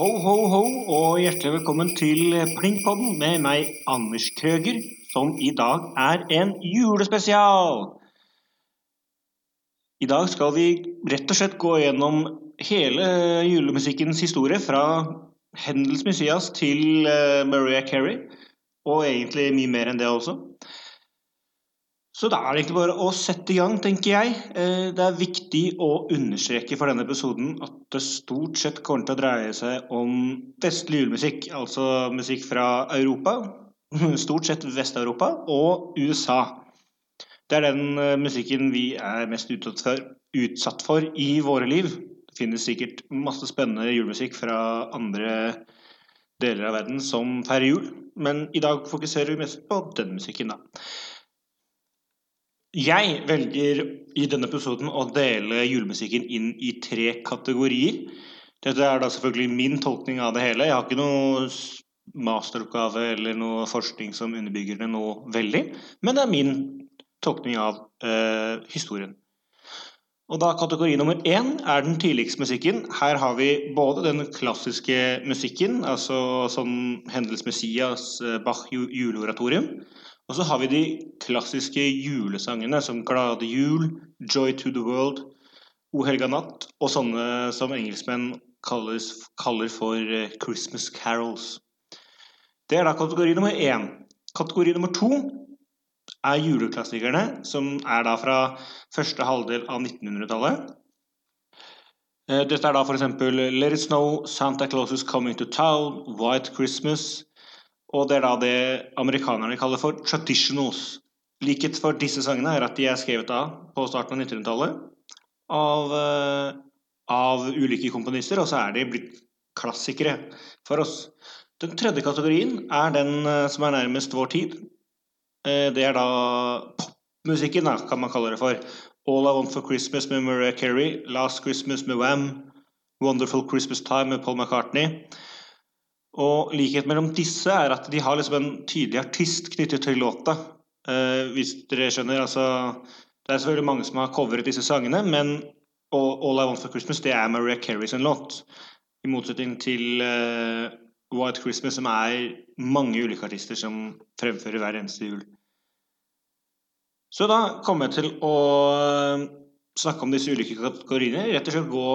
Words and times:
Ho, 0.00 0.06
ho, 0.16 0.34
ho, 0.48 0.60
og 0.96 1.18
hjertelig 1.20 1.58
velkommen 1.58 1.90
til 1.92 2.32
Plinkpodden 2.56 3.18
med 3.20 3.42
meg, 3.44 3.66
Anders 3.84 4.30
Krøger, 4.38 4.78
som 5.10 5.34
i 5.36 5.50
dag 5.52 5.90
er 6.00 6.22
en 6.38 6.54
julespesial. 6.64 7.82
I 10.00 10.08
dag 10.08 10.30
skal 10.32 10.54
vi 10.54 10.64
rett 11.12 11.28
og 11.28 11.36
slett 11.36 11.58
gå 11.60 11.74
gjennom 11.82 12.22
hele 12.64 13.10
julemusikkens 13.44 14.24
historie, 14.24 14.56
fra 14.56 15.04
Hendels 15.66 16.06
Museas 16.08 16.48
til 16.56 17.04
eh, 17.04 17.44
Maria 17.44 17.84
Carey, 17.84 18.22
og 18.88 19.04
egentlig 19.04 19.50
mye 19.58 19.74
mer 19.76 19.92
enn 19.92 20.00
det 20.00 20.08
også. 20.08 20.38
Så 22.20 22.28
da 22.28 22.36
er 22.36 22.52
det 22.52 22.60
egentlig 22.60 22.76
bare 22.76 22.94
å 23.00 23.06
sette 23.16 23.54
i 23.54 23.56
gang, 23.56 23.78
tenker 23.80 24.10
jeg. 24.12 24.32
Eh, 24.52 24.90
Det 24.92 25.00
er 25.00 25.16
viktig 25.16 25.62
å 25.80 26.04
understreke 26.12 26.76
for 26.76 26.90
denne 26.90 27.06
episoden 27.06 27.54
at 27.64 27.72
det 27.94 28.02
stort 28.04 28.58
sett 28.60 28.82
kommer 28.84 29.06
til 29.08 29.16
å 29.16 29.20
dreie 29.22 29.54
seg 29.56 29.88
om 29.88 30.12
vestlig 30.60 31.00
julemusikk, 31.00 31.48
altså 31.56 32.10
musikk 32.12 32.44
fra 32.44 32.66
Europa, 32.92 33.38
stort 34.24 34.50
sett 34.50 34.66
Vest-Europa, 34.68 35.30
og 35.48 35.96
USA. 35.96 36.42
Det 37.48 37.56
er 37.56 37.70
den 37.70 37.96
eh, 37.96 38.18
musikken 38.20 38.68
vi 38.74 38.98
er 39.00 39.24
mest 39.30 39.48
utsatt 39.48 40.84
for, 40.84 41.08
i 41.16 41.30
våre 41.40 41.70
liv. 41.70 41.88
Det 42.28 42.36
finnes 42.36 42.68
sikkert 42.68 43.00
masse 43.08 43.48
spennende 43.48 43.88
julemusikk 43.94 44.36
fra 44.36 44.90
andre 44.92 45.54
deler 46.40 46.68
av 46.68 46.76
verden 46.82 47.00
som 47.00 47.40
feirer 47.48 47.72
jul, 47.72 47.88
men 48.20 48.44
i 48.52 48.60
dag 48.60 48.84
fokuserer 48.92 49.32
vi 49.32 49.40
mest 49.40 49.64
på 49.72 49.80
den 49.96 50.18
musikken, 50.18 50.52
da. 50.52 50.60
Jeg 52.76 53.22
velger 53.26 53.80
i 54.14 54.26
denne 54.30 54.46
episoden 54.46 54.86
å 54.86 55.08
dele 55.10 55.64
julemusikken 55.66 56.22
inn 56.30 56.52
i 56.62 56.76
tre 56.82 57.16
kategorier. 57.26 58.04
Dette 58.62 58.84
er 58.86 59.00
da 59.02 59.08
selvfølgelig 59.10 59.50
min 59.50 59.78
tolkning 59.82 60.20
av 60.22 60.36
det 60.36 60.44
hele. 60.44 60.68
Jeg 60.68 60.76
har 60.76 60.84
ikke 60.86 61.00
noe 61.00 61.48
masteroppgave 62.14 63.08
eller 63.16 63.34
noe 63.38 63.66
forskning 63.70 64.12
som 64.14 64.36
underbygger 64.38 64.78
det 64.80 64.90
nå 64.90 65.02
veldig, 65.34 65.64
men 66.02 66.16
det 66.16 66.22
er 66.22 66.30
min 66.30 66.52
tolkning 67.22 67.58
av 67.60 67.80
eh, 68.02 68.62
historien. 68.72 69.16
Og 70.30 70.38
da 70.38 70.52
Kategori 70.54 70.94
nummer 70.98 71.18
én 71.26 71.56
er 71.66 71.82
den 71.82 71.96
tidligste 71.98 72.38
musikken. 72.38 72.84
Her 73.00 73.18
har 73.18 73.34
vi 73.34 73.72
både 73.74 74.04
den 74.06 74.22
klassiske 74.30 75.24
musikken, 75.26 75.80
altså 75.82 76.46
som 76.54 76.70
Hendels 77.10 77.42
Messias, 77.48 78.20
eh, 78.22 78.38
Bach 78.44 78.68
ju- 78.70 78.86
juleoratorium, 78.94 79.80
og 80.30 80.36
så 80.38 80.44
har 80.46 80.60
vi 80.62 80.68
de 80.70 80.82
klassiske 81.18 81.82
julesangene 81.82 82.78
som 82.86 83.00
Glade 83.02 83.48
jul, 83.50 83.88
Joy 84.22 84.52
to 84.54 84.70
the 84.70 84.84
World, 84.86 85.24
O 85.90 86.04
helga 86.06 86.28
natt, 86.30 86.68
og 86.78 86.92
sånne 86.92 87.50
som 87.50 87.72
engelskmenn 87.74 88.36
kalles, 88.62 89.08
kaller 89.42 89.66
for 89.72 89.98
eh, 89.98 90.30
Christmas 90.38 90.86
carols. 90.94 91.56
Det 92.70 92.78
er 92.78 92.86
da 92.86 92.94
kategori 92.94 93.34
nummer 93.34 93.50
én. 93.50 93.88
Kategori 94.38 94.76
nummer 94.76 94.92
to 94.94 95.10
er 96.22 96.38
juleklassikerne, 96.38 97.40
som 97.42 97.80
er 97.82 98.06
da 98.06 98.14
fra 98.22 98.36
første 98.94 99.26
halvdel 99.26 99.66
av 99.66 99.82
1900-tallet. 99.82 100.70
Eh, 102.30 102.44
Dette 102.46 102.70
er 102.70 102.78
da 102.78 102.84
f.eks. 102.86 103.02
Let 103.34 103.74
It 103.74 103.82
Snow, 103.82 104.22
Santa 104.30 104.70
Claus 104.70 104.94
is 104.94 105.02
Coming 105.02 105.34
to 105.42 105.50
Town, 105.50 106.04
White 106.22 106.54
Christmas, 106.54 107.24
og 107.94 108.08
det 108.08 108.18
er 108.18 108.24
da 108.26 108.34
det 108.38 108.56
amerikanerne 109.00 109.58
kaller 109.58 109.80
for 109.80 109.98
traditionals. 110.06 111.00
Likhet 111.42 111.78
for 111.80 111.96
disse 111.96 112.22
sangene 112.22 112.52
er 112.54 112.66
at 112.66 112.76
de 112.76 112.86
er 112.90 112.98
skrevet 113.00 113.30
av 113.32 113.72
på 113.74 113.86
starten 113.88 114.18
av 114.18 114.26
1900-tallet 114.26 114.74
av, 115.50 115.94
eh, 115.94 116.54
av 117.10 117.48
ulike 117.48 117.90
komponister, 117.90 118.38
og 118.40 118.48
så 118.48 118.60
er 118.60 118.76
de 118.76 118.86
blitt 118.92 119.22
klassikere 119.58 120.16
for 120.68 120.82
oss. 120.84 121.08
Den 121.60 121.74
tredje 121.76 122.04
kategorien 122.06 122.68
er 122.72 122.94
den 122.94 123.26
eh, 123.26 123.48
som 123.52 123.66
er 123.66 123.76
nærmest 123.78 124.14
vår 124.16 124.30
tid. 124.36 124.54
Eh, 125.46 125.68
Det 125.74 125.84
er 125.84 125.96
da 125.96 126.06
popmusikken, 126.78 127.66
kan 127.88 128.00
man 128.00 128.10
kalle 128.10 128.30
det 128.30 128.38
for. 128.38 128.54
All 129.08 129.26
I 129.26 129.34
Want 129.34 129.52
for 129.52 129.66
Christmas 129.66 130.08
med 130.08 130.22
Mariah 130.22 130.56
Carey, 130.56 131.02
Last 131.06 131.42
Christmas 131.42 131.86
med 131.86 131.96
Wham, 131.96 132.52
Wonderful 133.02 133.48
Christmas 133.48 133.80
Time 133.80 134.10
med 134.10 134.22
Paul 134.22 134.36
McCartney. 134.36 135.04
Og 136.18 136.54
likhet 136.56 136.88
mellom 136.90 137.12
disse 137.14 137.52
er 137.52 137.70
at 137.74 137.86
de 137.92 138.00
har 138.02 138.18
liksom 138.18 138.36
en 138.38 138.50
tydelig 138.66 138.98
artist 139.04 139.52
knyttet 139.54 139.84
til 139.86 140.00
låta. 140.02 140.34
Uh, 140.88 141.30
hvis 141.36 141.54
dere 141.70 141.90
skjønner, 141.92 142.24
altså 142.24 142.44
Det 143.26 143.34
er 143.34 143.38
selvfølgelig 143.38 143.66
mange 143.68 143.84
som 143.86 144.00
har 144.00 144.12
covret 144.16 144.46
disse 144.46 144.62
sangene, 144.64 145.04
men 145.06 145.42
All, 145.92 146.38
I 146.38 146.46
Want 146.46 146.58
for 146.62 146.70
Christmas 146.70 147.00
det 147.02 147.12
er 147.12 147.28
Maria 147.28 147.56
Carey 147.56 147.86
låt. 147.98 148.44
I 149.04 149.08
motsetning 149.08 149.60
til 149.60 150.02
uh, 150.02 150.70
White 151.14 151.40
Christmas, 151.42 151.74
som 151.74 151.86
er 151.86 152.36
mange 152.58 153.02
ulike 153.02 153.24
artister 153.26 153.58
som 153.58 153.96
fremfører 154.20 154.58
hver 154.58 154.78
eneste 154.78 155.08
jul. 155.08 155.22
Så 157.10 157.26
da 157.26 157.60
kommer 157.66 157.88
jeg 157.88 157.96
til 157.96 158.12
å 158.22 158.34
eh, 158.70 159.24
snakke 159.78 160.06
om 160.06 160.12
disse 160.14 160.30
ulike 160.30 160.54
kategoriene. 160.54 161.26
Rett 161.32 161.48
og 161.50 161.56
slett 161.56 161.72
gå 161.72 161.88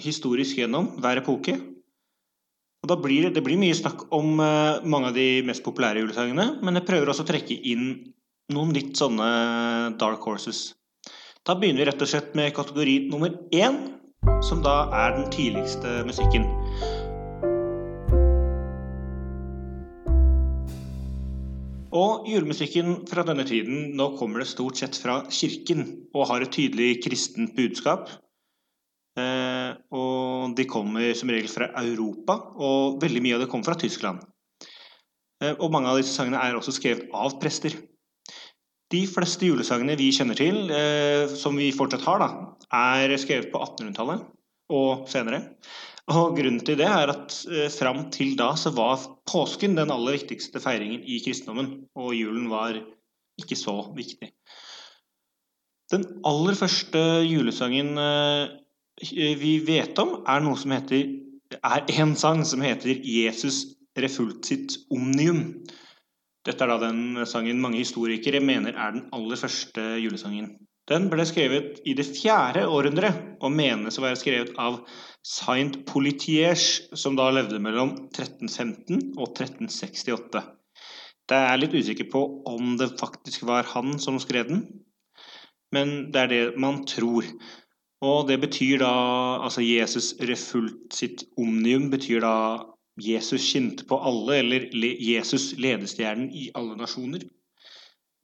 historisk 0.00 0.62
gjennom 0.62 0.94
hver 1.04 1.20
epoke. 1.20 1.58
Og 2.86 2.92
da 2.92 3.02
blir 3.02 3.24
det, 3.24 3.32
det 3.34 3.42
blir 3.42 3.58
mye 3.58 3.74
snakk 3.74 4.04
om 4.14 4.36
uh, 4.38 4.78
mange 4.86 5.08
av 5.10 5.16
de 5.16 5.42
mest 5.42 5.64
populære 5.66 6.04
julesangene, 6.04 6.44
men 6.62 6.78
jeg 6.78 6.86
prøver 6.86 7.10
også 7.10 7.24
å 7.24 7.26
trekke 7.26 7.56
inn 7.66 7.88
noen 8.54 8.70
litt 8.76 8.92
sånne 8.94 9.26
dark 9.98 10.22
horses. 10.22 10.68
Da 11.42 11.56
begynner 11.58 11.82
vi 11.82 11.88
rett 11.88 12.04
og 12.06 12.10
slett 12.12 12.36
med 12.38 12.54
kategori 12.54 12.94
nummer 13.10 13.34
én, 13.50 13.80
som 14.46 14.62
da 14.62 14.76
er 14.94 15.16
den 15.16 15.26
tidligste 15.34 15.96
musikken. 16.06 16.46
Og 21.90 22.30
julemusikken 22.30 23.00
fra 23.10 23.26
denne 23.26 23.48
tiden, 23.50 23.96
nå 23.98 24.12
kommer 24.14 24.44
det 24.44 24.52
stort 24.52 24.78
sett 24.78 24.94
fra 25.02 25.24
kirken 25.26 25.88
og 26.14 26.30
har 26.30 26.46
et 26.46 26.54
tydelig 26.54 27.00
kristent 27.02 27.58
budskap. 27.58 28.14
Eh, 29.18 29.55
og 29.94 30.54
de 30.56 30.66
kommer 30.68 31.12
som 31.18 31.30
regel 31.32 31.50
fra 31.50 31.70
Europa, 31.82 32.38
og 32.56 33.00
veldig 33.02 33.22
mye 33.24 33.36
av 33.36 33.44
det 33.44 33.50
kommer 33.52 33.70
fra 33.70 33.78
Tyskland. 33.80 34.24
Eh, 35.42 35.52
og 35.52 35.72
mange 35.72 35.90
av 35.90 36.00
disse 36.00 36.14
sangene 36.16 36.40
er 36.40 36.56
også 36.56 36.74
skrevet 36.76 37.12
av 37.14 37.36
prester. 37.42 37.76
De 38.92 39.02
fleste 39.10 39.48
julesangene 39.48 39.96
vi 39.98 40.12
kjenner 40.14 40.38
til, 40.38 40.70
eh, 40.70 41.26
som 41.28 41.58
vi 41.58 41.72
fortsatt 41.74 42.06
har, 42.06 42.22
da, 42.22 42.28
er 42.72 43.16
skrevet 43.20 43.50
på 43.52 43.60
1800-tallet 43.60 44.24
og 44.72 45.06
senere. 45.10 45.42
Og 46.06 46.36
grunnen 46.38 46.62
til 46.62 46.78
det 46.78 46.86
er 46.86 47.10
at 47.10 47.34
eh, 47.50 47.66
fram 47.72 48.06
til 48.14 48.36
da 48.38 48.52
så 48.58 48.70
var 48.74 49.02
påsken 49.28 49.74
den 49.78 49.90
aller 49.92 50.16
viktigste 50.20 50.62
feiringen 50.62 51.02
i 51.02 51.18
kristendommen, 51.24 51.88
og 51.98 52.14
julen 52.14 52.46
var 52.52 52.78
ikke 53.42 53.58
så 53.58 53.80
viktig. 53.96 54.30
Den 55.92 56.06
aller 56.26 56.56
første 56.58 57.00
julesangen 57.22 57.92
vi 59.00 59.58
vet 59.66 59.98
om, 59.98 60.20
er 60.26 60.44
noe 60.44 60.56
som 60.60 60.72
heter 60.72 61.04
er 61.54 61.84
en 62.02 62.14
sang 62.16 62.44
som 62.44 62.62
heter 62.64 62.90
'Jesus 63.04 63.76
refult 63.98 64.44
sitt 64.46 64.78
omnium'. 64.90 65.66
Dette 66.46 66.62
er 66.64 66.68
da 66.68 66.78
den 66.78 67.26
sangen 67.26 67.60
mange 67.60 67.78
historikere 67.78 68.40
mener 68.40 68.74
er 68.74 68.92
den 68.92 69.08
aller 69.12 69.36
første 69.36 69.82
julesangen. 70.02 70.56
Den 70.86 71.08
ble 71.10 71.24
skrevet 71.26 71.80
i 71.84 71.94
det 71.98 72.06
fjerde 72.06 72.68
århundret 72.70 73.42
og 73.42 73.50
menes 73.50 73.98
å 73.98 74.04
være 74.04 74.18
skrevet 74.20 74.52
av 74.58 74.84
Saint 75.26 75.80
Politiers, 75.86 76.82
som 76.94 77.16
da 77.18 77.26
levde 77.34 77.58
mellom 77.58 77.90
1315 78.14 79.16
og 79.18 79.32
1368. 79.34 80.44
Det 81.26 81.36
er 81.36 81.58
litt 81.58 81.74
usikker 81.74 82.06
på 82.12 82.22
om 82.46 82.76
det 82.78 82.92
faktisk 83.00 83.42
var 83.48 83.66
han 83.72 83.98
som 83.98 84.20
skrev 84.22 84.46
den, 84.52 84.62
men 85.74 86.12
det 86.14 86.20
er 86.22 86.30
det 86.30 86.42
man 86.62 86.84
tror. 86.86 87.26
Og 88.04 88.26
det 88.28 88.40
betyr 88.40 88.78
da 88.82 88.92
Altså 89.46 89.62
Jesus 89.64 90.14
refult 90.20 90.92
sitt 90.92 91.24
omnium 91.38 91.90
betyr 91.90 92.20
da 92.20 92.36
Jesus 93.00 93.44
skinte 93.44 93.84
på 93.84 93.98
alle, 94.00 94.38
eller 94.40 94.68
Jesus 95.00 95.52
ledestjernen 95.60 96.30
i 96.32 96.50
alle 96.54 96.76
nasjoner. 96.76 97.26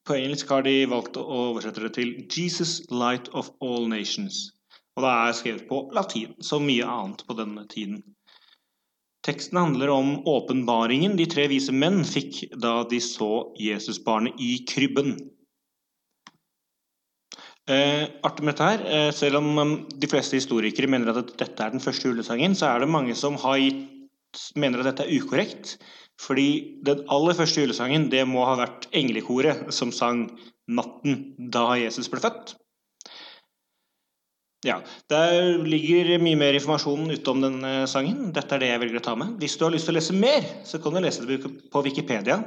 På 0.09 0.17
engelsk 0.17 0.49
har 0.51 0.65
de 0.67 0.87
valgt 0.91 1.19
å 1.21 1.23
oversette 1.23 1.85
det 1.85 1.93
til 1.95 2.15
'Jesus 2.25 2.83
light 2.91 3.29
of 3.33 3.51
all 3.61 3.87
nations'. 3.89 4.51
Og 4.97 5.05
det 5.05 5.13
er 5.13 5.37
skrevet 5.37 5.69
på 5.69 5.91
latin, 5.95 6.35
som 6.43 6.67
mye 6.67 6.85
annet 6.85 7.23
på 7.29 7.37
denne 7.37 7.67
tiden. 7.69 8.03
Teksten 9.23 9.59
handler 9.59 9.93
om 9.95 10.27
åpenbaringen 10.27 11.15
de 11.17 11.29
tre 11.31 11.47
vise 11.49 11.73
menn 11.73 12.03
fikk 12.05 12.41
da 12.65 12.83
de 12.91 12.99
så 13.01 13.55
Jesusbarnet 13.61 14.41
i 14.43 14.65
krybben. 14.67 15.15
Eh, 17.71 18.09
artig 18.27 18.43
med 18.43 18.57
dette 18.57 18.67
her, 18.67 18.81
eh, 18.91 19.11
Selv 19.15 19.39
om 19.39 19.59
um, 19.59 19.75
de 19.87 20.09
fleste 20.11 20.35
historikere 20.35 20.91
mener 20.91 21.15
at 21.15 21.37
dette 21.39 21.63
er 21.63 21.71
den 21.71 21.83
første 21.83 22.09
julesangen, 22.09 22.57
så 22.59 22.67
er 22.67 22.83
det 22.83 22.91
mange 22.91 23.15
som 23.15 23.37
gitt, 23.39 23.87
mener 24.57 24.81
at 24.81 24.91
dette 24.91 25.07
er 25.07 25.21
ukorrekt. 25.21 25.77
Fordi 26.19 26.83
den 26.83 27.05
aller 27.09 27.35
første 27.35 27.63
julesangen 27.63 28.09
det 28.11 28.27
må 28.27 28.45
ha 28.45 28.57
vært 28.59 28.89
englekoret 28.93 29.73
som 29.73 29.93
sang 29.93 30.29
'Natten 30.69 31.35
da 31.51 31.75
Jesus 31.77 32.09
ble 32.09 32.21
født'. 32.21 32.55
Ja, 34.65 34.81
Der 35.11 35.59
ligger 35.59 36.19
mye 36.23 36.37
mer 36.39 36.55
informasjon 36.55 37.11
utom 37.11 37.41
denne 37.43 37.87
sangen. 37.89 38.33
Dette 38.33 38.55
er 38.55 38.59
det 38.59 38.69
jeg 38.69 38.81
velger 38.81 39.01
å 39.01 39.03
ta 39.03 39.15
med. 39.15 39.39
Hvis 39.39 39.57
du 39.59 39.65
har 39.65 39.73
lyst 39.73 39.87
til 39.87 39.95
å 39.95 39.99
lese 39.99 40.15
mer, 40.15 40.43
så 40.65 40.79
kan 40.79 40.95
du 40.95 41.01
lese 41.01 41.27
det 41.27 41.43
på 41.71 41.83
Wikipedia. 41.83 42.45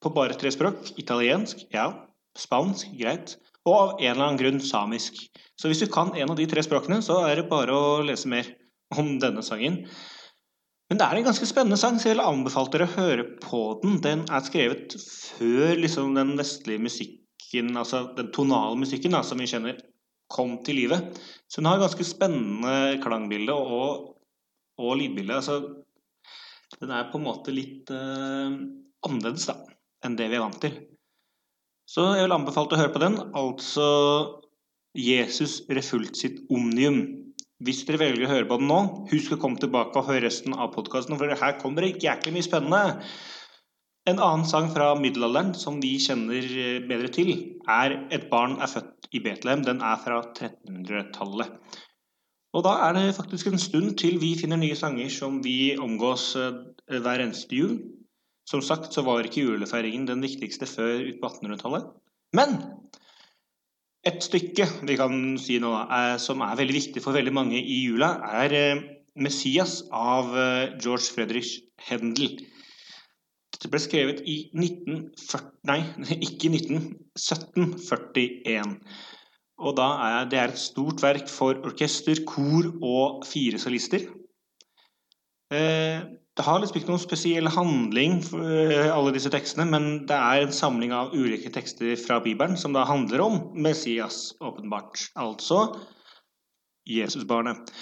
På 0.00 0.12
bare 0.12 0.36
tre 0.36 0.50
språk. 0.50 0.92
Italiensk, 0.98 1.64
ja. 1.72 2.06
Spansk, 2.36 2.92
greit. 2.98 3.38
Og 3.68 3.74
av 3.76 3.90
en 3.98 4.12
eller 4.14 4.24
annen 4.24 4.40
grunn 4.40 4.62
samisk. 4.64 5.20
Så 5.58 5.68
hvis 5.68 5.82
du 5.82 5.88
kan 5.92 6.14
en 6.16 6.32
av 6.32 6.38
de 6.38 6.46
tre 6.48 6.62
språkene, 6.64 7.02
så 7.04 7.20
er 7.28 7.40
det 7.42 7.50
bare 7.50 7.74
å 7.74 7.98
lese 8.06 8.30
mer 8.30 8.48
om 8.96 9.18
denne 9.20 9.44
sangen. 9.44 9.82
Men 10.88 11.00
det 11.00 11.04
er 11.04 11.18
en 11.18 11.26
ganske 11.26 11.46
spennende 11.48 11.76
sang, 11.76 11.98
så 12.00 12.08
jeg 12.08 12.16
vil 12.16 12.24
anbefale 12.24 12.72
dere 12.72 12.86
å 12.88 12.94
høre 12.94 13.24
på 13.42 13.60
den. 13.82 13.98
Den 14.04 14.24
er 14.32 14.44
skrevet 14.46 14.94
før 15.36 15.74
liksom, 15.76 16.14
den 16.16 16.32
vestlige 16.38 16.80
musikken, 16.80 17.74
altså 17.76 18.06
den 18.16 18.30
tonale 18.32 18.78
musikken 18.80 19.16
da, 19.16 19.20
som 19.26 19.42
vi 19.42 19.50
kjenner, 19.50 19.82
kom 20.32 20.56
til 20.64 20.80
livet. 20.80 21.18
Så 21.48 21.60
den 21.60 21.68
har 21.68 21.82
ganske 21.82 22.06
spennende 22.08 22.96
klangbilde 23.04 23.52
og, 23.52 24.14
og 24.80 24.96
lydbilde. 25.00 25.40
Altså, 25.42 25.60
den 26.80 26.92
er 26.94 27.10
på 27.12 27.20
en 27.20 27.26
måte 27.26 27.52
litt 27.52 27.92
uh, 27.92 28.48
annerledes 29.04 29.48
da, 29.48 29.58
enn 30.04 30.16
det 30.16 30.30
vi 30.32 30.40
er 30.40 30.44
vant 30.44 30.60
til. 30.62 30.76
Så 31.88 32.04
jeg 32.12 32.26
vil 32.26 32.36
anbefale 32.36 32.76
å 32.76 32.80
høre 32.82 32.92
på 32.92 33.00
den. 33.00 33.16
Altså 33.38 33.86
Jesus 34.98 35.62
refult 35.72 36.18
sitt 36.20 36.42
omnium. 36.52 37.00
Hvis 37.64 37.82
dere 37.88 38.02
velger 38.04 38.28
å 38.28 38.30
høre 38.30 38.46
på 38.50 38.58
den 38.60 38.68
nå, 38.70 38.78
husk 39.10 39.34
å 39.34 39.40
komme 39.40 39.58
tilbake 39.58 39.98
og 39.98 40.10
høre 40.10 40.26
resten 40.28 40.54
av 40.54 40.70
podkasten, 40.76 41.16
for 41.18 41.40
her 41.40 41.56
kommer 41.58 41.82
det 41.82 42.04
jæklig 42.04 42.36
mye 42.36 42.46
spennende. 42.46 43.00
En 44.08 44.20
annen 44.22 44.46
sang 44.48 44.70
fra 44.72 44.92
middelalderen 45.00 45.56
som 45.58 45.80
vi 45.82 45.96
kjenner 46.00 46.44
eh, 46.44 46.78
bedre 46.88 47.10
til, 47.12 47.32
er 47.68 48.06
'Et 48.08 48.28
barn 48.30 48.56
er 48.62 48.70
født 48.70 49.08
i 49.12 49.20
Betlehem'. 49.24 49.64
Den 49.66 49.82
er 49.82 49.98
fra 50.04 50.22
1300-tallet. 50.22 51.50
Og 52.56 52.64
da 52.64 52.72
er 52.86 52.94
det 52.96 53.16
faktisk 53.16 53.50
en 53.50 53.60
stund 53.60 53.98
til 54.00 54.16
vi 54.20 54.32
finner 54.38 54.56
nye 54.56 54.76
sanger 54.76 55.10
som 55.12 55.42
vi 55.44 55.76
omgås 55.76 56.36
eh, 56.36 56.62
hver 56.88 57.20
eneste 57.26 57.56
jul. 57.56 57.76
Som 58.48 58.62
sagt 58.64 58.94
så 58.96 59.04
var 59.04 59.26
ikke 59.26 59.44
julefeiringen 59.44 60.06
den 60.08 60.24
viktigste 60.24 60.68
før 60.68 61.02
ut 61.04 61.18
på 61.20 61.28
1800-tallet. 61.28 61.88
Men 62.36 62.56
et 64.08 64.22
stykke 64.24 64.68
vi 64.88 64.96
kan 64.96 65.18
si 65.40 65.58
nå, 65.60 65.74
er, 65.84 66.16
som 66.22 66.40
er 66.46 66.56
veldig 66.56 66.76
viktig 66.78 67.02
for 67.04 67.16
veldig 67.16 67.34
mange 67.36 67.60
i 67.60 67.82
jula, 67.84 68.14
er 68.42 68.56
eh, 68.56 68.86
'Messias' 69.18 69.82
av 69.92 70.30
George 70.78 71.10
Fredrich 71.10 71.58
Hendel. 71.88 72.38
Dette 73.52 73.70
ble 73.72 73.80
skrevet 73.82 74.20
i 74.30 74.36
1940 74.54 75.58
Nei, 75.68 75.80
ikke 76.26 76.50
19, 76.52 76.92
1741. 77.18 78.76
Og 79.58 79.74
da 79.76 79.88
er 80.06 80.28
det 80.30 80.38
er 80.38 80.52
et 80.52 80.62
stort 80.62 81.02
verk 81.02 81.28
for 81.30 81.58
orkester, 81.66 82.20
kor 82.28 82.68
og 82.78 83.26
fire 83.26 83.58
solister. 83.58 84.06
Eh, 85.50 86.04
det 86.38 86.44
har 86.46 86.60
liksom 86.62 86.78
ikke 86.78 86.92
noen 86.92 87.02
spesiell 87.02 87.50
handling, 87.50 88.20
eh, 88.38 88.86
alle 88.94 89.10
disse 89.14 89.30
tekstene, 89.34 89.64
men 89.66 89.88
det 90.06 90.14
er 90.14 90.44
en 90.44 90.54
samling 90.54 90.92
av 90.94 91.10
ulike 91.10 91.50
tekster 91.50 91.96
fra 91.98 92.20
Bibelen 92.22 92.54
som 92.56 92.76
da 92.76 92.84
handler 92.86 93.24
om 93.24 93.40
Messias, 93.58 94.36
åpenbart. 94.38 95.08
Altså 95.18 95.64
Jesusbarnet. 96.86 97.72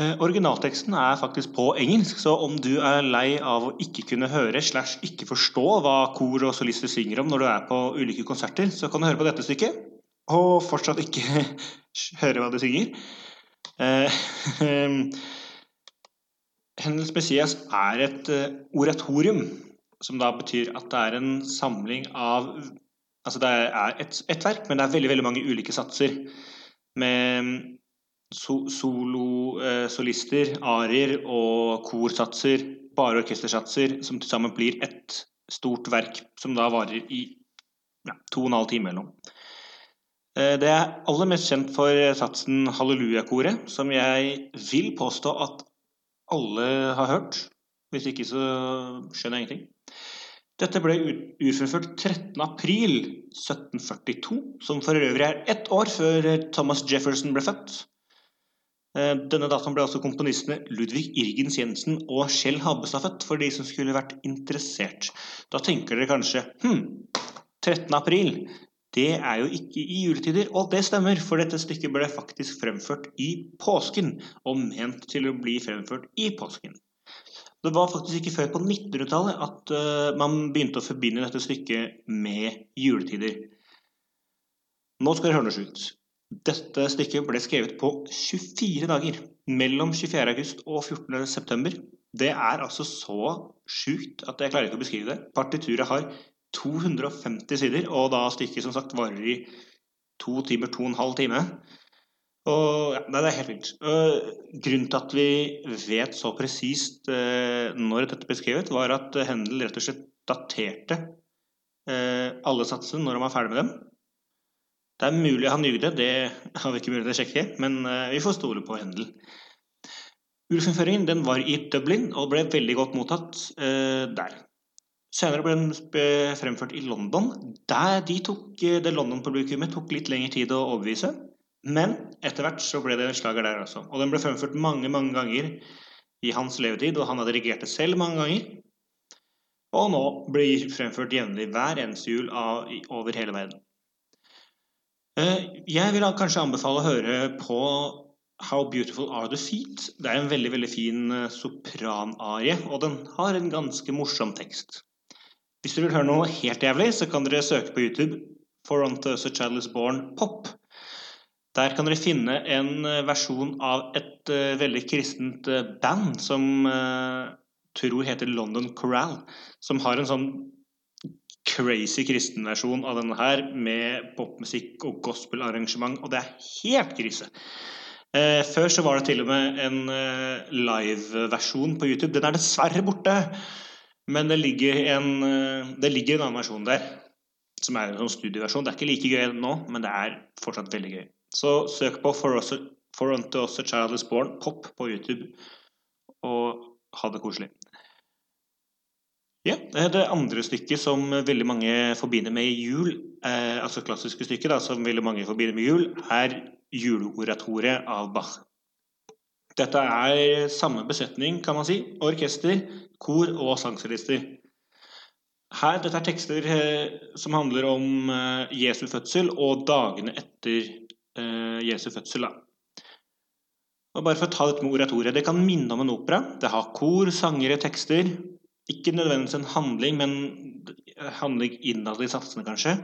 Eh, 0.00 0.16
originalteksten 0.18 0.94
er 0.98 1.20
faktisk 1.22 1.54
på 1.54 1.70
engelsk, 1.78 2.18
så 2.18 2.34
om 2.34 2.58
du 2.58 2.80
er 2.82 3.06
lei 3.06 3.38
av 3.38 3.68
å 3.68 3.72
ikke 3.78 4.08
kunne 4.10 4.30
høre 4.32 4.58
slash 4.58 4.98
ikke 5.06 5.30
forstå 5.30 5.66
hva 5.84 5.96
kor 6.18 6.48
og 6.48 6.56
solister 6.58 6.90
synger 6.90 7.22
om 7.22 7.30
når 7.30 7.38
du 7.38 7.46
er 7.46 7.66
på 7.70 7.80
ulike 7.94 8.26
konserter, 8.26 8.74
så 8.74 8.90
kan 8.90 9.02
du 9.02 9.06
høre 9.06 9.22
på 9.22 9.28
dette 9.30 9.46
stykket 9.46 9.78
og 10.34 10.64
fortsatt 10.66 10.98
ikke 11.02 11.22
høre 12.24 12.42
hva 12.42 12.50
de 12.50 12.62
synger. 12.66 12.90
Eh, 16.80 16.84
Hennes 16.84 17.14
Messias 17.14 17.56
er 17.72 18.00
et 18.06 18.28
uh, 18.32 18.48
oratorium, 18.72 19.44
som 20.02 20.18
da 20.20 20.30
betyr 20.32 20.76
at 20.76 20.84
det 20.92 21.00
er 21.00 21.14
en 21.20 21.44
samling 21.44 22.06
av 22.14 22.54
Altså 23.28 23.36
det 23.36 23.48
er 23.52 23.98
et, 24.00 24.16
et 24.32 24.44
verk, 24.46 24.64
men 24.68 24.78
det 24.80 24.84
er 24.86 24.92
veldig, 24.94 25.10
veldig 25.10 25.24
mange 25.26 25.42
ulike 25.44 25.72
satser. 25.76 26.08
Med 26.96 27.76
solosolister, 28.32 30.54
eh, 30.54 30.62
arier 30.64 31.20
og 31.28 31.84
korsatser, 31.84 32.64
bare 32.96 33.20
orkestersatser, 33.20 34.02
som 34.02 34.20
til 34.22 34.30
sammen 34.30 34.54
blir 34.56 34.80
ett 34.80 35.28
stort 35.52 35.92
verk 35.92 36.22
som 36.40 36.56
da 36.56 36.70
varer 36.72 37.04
i 37.12 37.36
ja, 38.08 38.16
to 38.32 38.40
og 38.46 38.48
en 38.48 38.56
halv 38.56 38.72
time 38.72 38.88
eller 38.88 39.02
noe. 39.02 39.12
Eh, 40.40 40.56
det 40.64 40.72
er 40.72 41.04
aller 41.12 41.28
mest 41.28 41.52
kjent 41.52 41.68
for 41.76 41.92
satsen 42.16 42.72
Halleluja-koret, 42.72 43.68
som 43.68 43.92
jeg 43.92 44.48
vil 44.72 44.96
påstå 44.96 45.36
at 45.44 45.60
alle 46.34 46.66
har 46.98 47.08
hørt. 47.10 47.34
Hvis 47.90 48.06
ikke 48.10 48.26
så 48.28 48.42
skjønner 49.16 49.36
jeg 49.38 49.44
ingenting. 49.46 49.64
Dette 50.60 50.80
ble 50.84 50.94
utført 51.40 51.86
13.4.1742, 51.96 54.60
som 54.62 54.82
for 54.84 54.94
øvrig 54.94 55.24
er 55.24 55.44
ett 55.48 55.72
år 55.72 55.88
før 55.88 56.50
Thomas 56.52 56.84
Jefferson 56.90 57.32
ble 57.34 57.42
født. 57.46 57.86
Eh, 58.98 59.14
denne 59.32 59.48
datoen 59.48 59.74
ble 59.76 59.82
også 59.86 60.00
komponistene 60.02 60.56
Ludvig 60.74 61.06
Irgens 61.22 61.58
Jensen 61.60 61.94
og 62.10 62.30
Kjell 62.34 62.58
Habbestad 62.60 63.00
født, 63.06 63.22
for 63.26 63.36
de 63.40 63.50
som 63.54 63.64
skulle 63.66 63.96
vært 63.96 64.12
interessert. 64.26 65.02
Da 65.50 65.58
tenker 65.64 65.96
dere 65.96 66.08
kanskje 66.10 66.40
hm, 66.64 66.80
13. 67.64 67.94
april, 67.96 68.28
det 68.96 69.10
er 69.16 69.42
jo 69.42 69.50
ikke 69.54 69.82
i 69.82 69.98
juletider. 70.06 70.50
Og 70.56 70.70
det 70.72 70.82
stemmer, 70.86 71.20
for 71.22 71.40
dette 71.40 71.58
stykket 71.62 71.92
ble 71.94 72.08
faktisk 72.10 72.60
fremført 72.62 73.06
i 73.22 73.30
påsken, 73.62 74.16
og 74.44 74.58
ment 74.62 75.06
til 75.10 75.30
å 75.30 75.36
bli 75.38 75.58
fremført 75.62 76.08
i 76.18 76.30
påsken. 76.38 76.74
Det 77.60 77.74
var 77.76 77.90
faktisk 77.92 78.22
ikke 78.22 78.34
før 78.38 78.52
på 78.54 78.62
1900-tallet 78.64 79.40
at 79.46 79.72
uh, 79.76 80.18
man 80.18 80.48
begynte 80.54 80.80
å 80.80 80.84
forbinde 80.84 81.26
dette 81.26 81.42
stykket 81.44 82.06
med 82.08 82.64
juletider. 82.78 83.36
Nå 85.04 85.12
skal 85.16 85.28
dere 85.28 85.38
høre 85.38 85.48
noe 85.48 85.56
sjukt. 85.56 85.90
Dette 86.48 86.86
stykket 86.92 87.26
ble 87.28 87.40
skrevet 87.42 87.76
på 87.80 87.92
24 88.08 88.88
dager. 88.90 89.20
Mellom 89.50 89.92
24. 89.92 90.24
august 90.32 90.64
og 90.64 90.82
14. 90.86 91.26
september. 91.28 91.74
Det 92.16 92.30
er 92.32 92.64
altså 92.64 92.86
så 92.86 93.34
sjukt 93.70 94.24
at 94.30 94.40
jeg 94.40 94.52
klarer 94.52 94.68
ikke 94.70 94.78
å 94.78 94.82
beskrive 94.82 95.12
det. 95.12 95.18
Partituret 95.36 95.90
har 95.90 96.08
250 96.56 97.60
sider, 97.60 97.86
og 97.88 98.10
da 98.14 98.24
stykket 98.32 98.64
som 98.66 98.74
sagt 98.74 98.96
varer 98.98 99.20
i 99.22 99.36
to 100.20 100.40
timer, 100.46 100.70
to 100.72 100.84
og 100.84 100.92
en 100.92 100.98
halv 100.98 101.16
time. 101.18 101.44
Og 102.48 102.96
ja, 102.96 103.02
Det 103.04 103.20
er 103.20 103.36
helt 103.36 103.50
vilt. 103.52 103.70
Grunnen 104.64 104.88
til 104.88 104.98
at 105.00 105.14
vi 105.14 105.28
vet 105.98 106.16
så 106.16 106.32
presist 106.36 107.10
eh, 107.12 107.76
når 107.76 108.08
dette 108.08 108.28
ble 108.28 108.36
skrevet, 108.38 108.72
var 108.72 108.94
at 108.94 109.16
Hendel 109.28 109.66
rett 109.66 109.76
og 109.76 109.84
slett 109.84 110.06
daterte 110.28 110.96
eh, 111.90 112.30
alle 112.46 112.66
satsene 112.68 113.04
når 113.04 113.18
han 113.18 113.26
var 113.26 113.34
ferdig 113.34 113.52
med 113.52 113.60
dem. 113.62 113.72
Det 115.00 115.08
er 115.08 115.16
mulig 115.16 115.48
han 115.48 115.64
jugde, 115.64 115.94
det 115.96 116.10
har 116.60 116.72
vi 116.72 116.80
ikke 116.80 116.92
mulighet 116.92 117.08
til 117.08 117.14
å 117.14 117.20
sjekke, 117.20 117.44
men 117.62 117.80
eh, 117.88 118.10
vi 118.14 118.24
får 118.24 118.38
stole 118.38 118.64
på 118.64 118.80
Hendel. 118.80 119.10
Ulfinnføringen 120.50 121.22
var 121.24 121.44
i 121.44 121.60
Dublin 121.70 122.10
og 122.18 122.32
ble 122.32 122.48
veldig 122.50 122.74
godt 122.74 122.96
mottatt 122.98 123.42
der. 123.54 124.32
Senere 125.10 125.42
ble 125.42 125.56
den 125.58 126.36
fremført 126.38 126.72
i 126.76 126.84
London. 126.86 127.32
Der 127.68 128.00
de 128.06 128.20
tok, 128.22 128.54
eh, 128.62 128.78
det 128.82 128.94
London-publikummet 128.94 129.72
tok 129.74 129.90
litt 129.92 130.08
lengre 130.12 130.30
tid 130.36 130.52
å 130.54 130.62
overbevise. 130.76 131.10
Men 131.66 131.96
etter 132.24 132.46
hvert 132.46 132.62
så 132.64 132.80
ble 132.80 132.96
det 132.96 133.10
slager 133.18 133.44
der 133.44 133.64
også. 133.64 133.84
Og 133.90 134.00
den 134.00 134.12
ble 134.12 134.20
fremført 134.22 134.54
mange 134.54 134.88
mange 134.88 135.12
ganger 135.12 135.50
i 136.22 136.32
hans 136.36 136.60
levetid, 136.62 136.96
og 136.96 137.08
han 137.08 137.18
hadde 137.20 137.32
dirigert 137.34 137.64
det 137.64 137.68
selv 137.68 137.98
mange 138.00 138.20
ganger. 138.20 138.44
Og 139.76 139.90
nå 139.92 140.04
blir 140.34 140.68
fremført 140.72 141.12
jevnlig 141.14 141.50
hver 141.54 141.78
eneste 141.82 142.10
jul 142.10 142.30
av, 142.30 142.70
over 142.90 143.16
hele 143.16 143.34
verden. 143.34 143.60
Eh, 145.18 145.50
jeg 145.68 145.94
vil 145.94 146.06
kanskje 146.18 146.44
anbefale 146.46 146.80
å 146.80 146.86
høre 146.86 147.18
på 147.40 147.58
How 148.46 148.64
Beautiful 148.70 149.10
Are 149.12 149.28
The 149.28 149.38
Feet. 149.38 149.90
Det 149.98 150.08
er 150.10 150.22
en 150.22 150.30
veldig 150.30 150.54
veldig 150.54 150.70
fin 150.70 151.10
eh, 151.12 151.26
sopranarie, 151.34 152.56
og 152.70 152.80
den 152.86 152.96
har 153.18 153.36
en 153.36 153.50
ganske 153.52 153.94
morsom 153.94 154.32
tekst. 154.38 154.84
Hvis 155.60 155.76
dere 155.76 155.88
vil 155.88 155.96
høre 155.98 156.08
noe 156.08 156.28
helt 156.30 156.62
jævlig, 156.64 156.88
så 156.96 157.08
kan 157.10 157.26
dere 157.26 157.44
søke 157.44 157.74
på 157.74 157.84
YouTube 157.84 158.20
For 158.68 158.84
Unto 158.86 159.12
Us 159.16 159.26
A 159.28 159.32
Child 159.34 159.60
Is 159.60 159.68
Born 159.72 160.14
Pop. 160.16 160.48
Der 161.58 161.74
kan 161.76 161.88
dere 161.88 161.98
finne 161.98 162.38
en 162.46 162.86
eh, 162.86 163.02
versjon 163.08 163.56
av 163.64 163.90
et 163.98 164.30
uh, 164.30 164.54
veldig 164.60 164.84
kristent 164.86 165.48
uh, 165.50 165.64
band 165.82 166.20
som 166.22 166.44
uh, 166.68 167.34
tror 167.76 168.06
heter 168.06 168.30
London 168.30 168.70
Corral. 168.78 169.18
Som 169.60 169.82
har 169.84 169.98
en 169.98 170.08
sånn 170.08 170.28
crazy 171.50 172.04
kristen 172.08 172.46
versjon 172.48 172.84
av 172.86 173.00
denne 173.00 173.16
her, 173.18 173.42
med 173.52 174.12
popmusikk 174.16 174.84
og 174.88 175.00
gospelarrangement, 175.04 175.98
og 176.04 176.12
det 176.12 176.20
er 176.20 176.32
helt 176.62 176.94
krise. 176.98 177.30
Eh, 178.10 178.42
før 178.42 178.66
så 178.72 178.82
var 178.82 178.98
det 178.98 179.06
til 179.06 179.22
og 179.22 179.28
med 179.30 179.58
en 179.62 179.80
eh, 179.94 180.48
live-versjon 180.50 181.76
på 181.78 181.90
YouTube. 181.92 182.12
Den 182.16 182.26
er 182.26 182.34
dessverre 182.34 182.82
borte, 182.86 183.14
men 184.10 184.30
det 184.30 184.40
ligger, 184.40 184.80
en, 184.96 185.22
eh, 185.22 185.70
det 185.80 185.92
ligger 185.92 186.18
en 186.18 186.26
annen 186.26 186.40
versjon 186.40 186.66
der, 186.66 186.82
som 187.60 187.76
er 187.76 187.92
en 187.92 188.02
sånn 188.02 188.12
studieversjon. 188.16 188.66
Det 188.66 188.72
er 188.72 188.78
ikke 188.78 188.90
like 188.90 189.12
gøy 189.12 189.36
nå, 189.36 189.54
men 189.70 189.84
det 189.84 189.92
er 189.92 190.18
fortsatt 190.42 190.72
veldig 190.72 190.92
gøy. 190.96 191.06
Så 191.36 191.54
søk 191.70 192.00
på 192.02 192.12
For, 192.16 193.12
Unto 193.14 193.44
Us 193.46 193.60
a 193.60 193.64
Child 193.64 193.94
Is 193.94 194.04
Born 194.04 194.38
Pop 194.42 194.66
på 194.76 194.90
YouTube, 194.90 195.30
og 196.26 196.64
ha 197.00 197.10
det 197.14 197.22
koselig. 197.22 197.50
Ja, 199.46 199.56
Det 199.56 200.02
andre 200.04 200.42
stykket 200.44 200.78
som 200.78 201.06
veldig 201.08 201.46
mange 201.46 201.74
forbinder 201.96 202.30
med 202.30 202.50
jul, 202.50 202.90
eh, 203.24 203.62
altså 203.62 203.80
klassiske 203.80 204.26
stykket 204.26 204.50
da, 204.50 204.58
som 204.60 204.84
veldig 204.84 205.02
mange 205.02 205.24
forbinder 205.24 205.54
med 205.54 205.64
jul, 205.64 205.86
er 206.10 206.34
juleoratoriet 206.72 207.86
av 207.88 208.12
Bach. 208.12 208.36
Dette 209.58 209.80
er 209.82 210.48
samme 210.52 210.84
besetning, 210.88 211.40
kan 211.44 211.56
man 211.58 211.66
si. 211.66 211.80
Orkester, 212.04 212.62
kor 213.02 213.32
og 213.34 213.56
sangsolister. 213.58 214.22
Her, 215.60 215.80
dette 215.82 215.98
er 215.98 216.06
tekster 216.06 216.46
eh, 216.46 216.92
som 217.18 217.34
handler 217.34 217.66
om 217.66 218.10
eh, 218.14 218.52
Jesu 218.54 218.84
fødsel 218.90 219.32
og 219.34 219.64
dagene 219.66 220.14
etter 220.14 220.68
eh, 221.18 221.58
Jesu 221.66 221.88
fødsel. 221.90 222.28
Da. 222.28 222.84
Og 223.98 224.06
bare 224.06 224.20
for 224.20 224.28
å 224.28 224.34
ta 224.36 224.46
dette 224.46 224.62
med 224.62 224.76
oratoriet, 224.76 225.16
Det 225.16 225.24
kan 225.26 225.40
minne 225.42 225.74
om 225.74 225.82
en 225.82 225.90
opera. 225.90 226.22
Det 226.38 226.52
har 226.52 226.70
kor, 226.76 227.10
sangere, 227.10 227.58
tekster. 227.58 228.06
Ikke 228.70 228.94
nødvendigvis 228.94 229.40
en 229.40 229.50
handling, 229.50 229.98
men 229.98 230.12
handling 231.18 231.56
innad 231.66 231.98
i 231.98 232.08
satsene, 232.12 232.46
kanskje. 232.46 232.76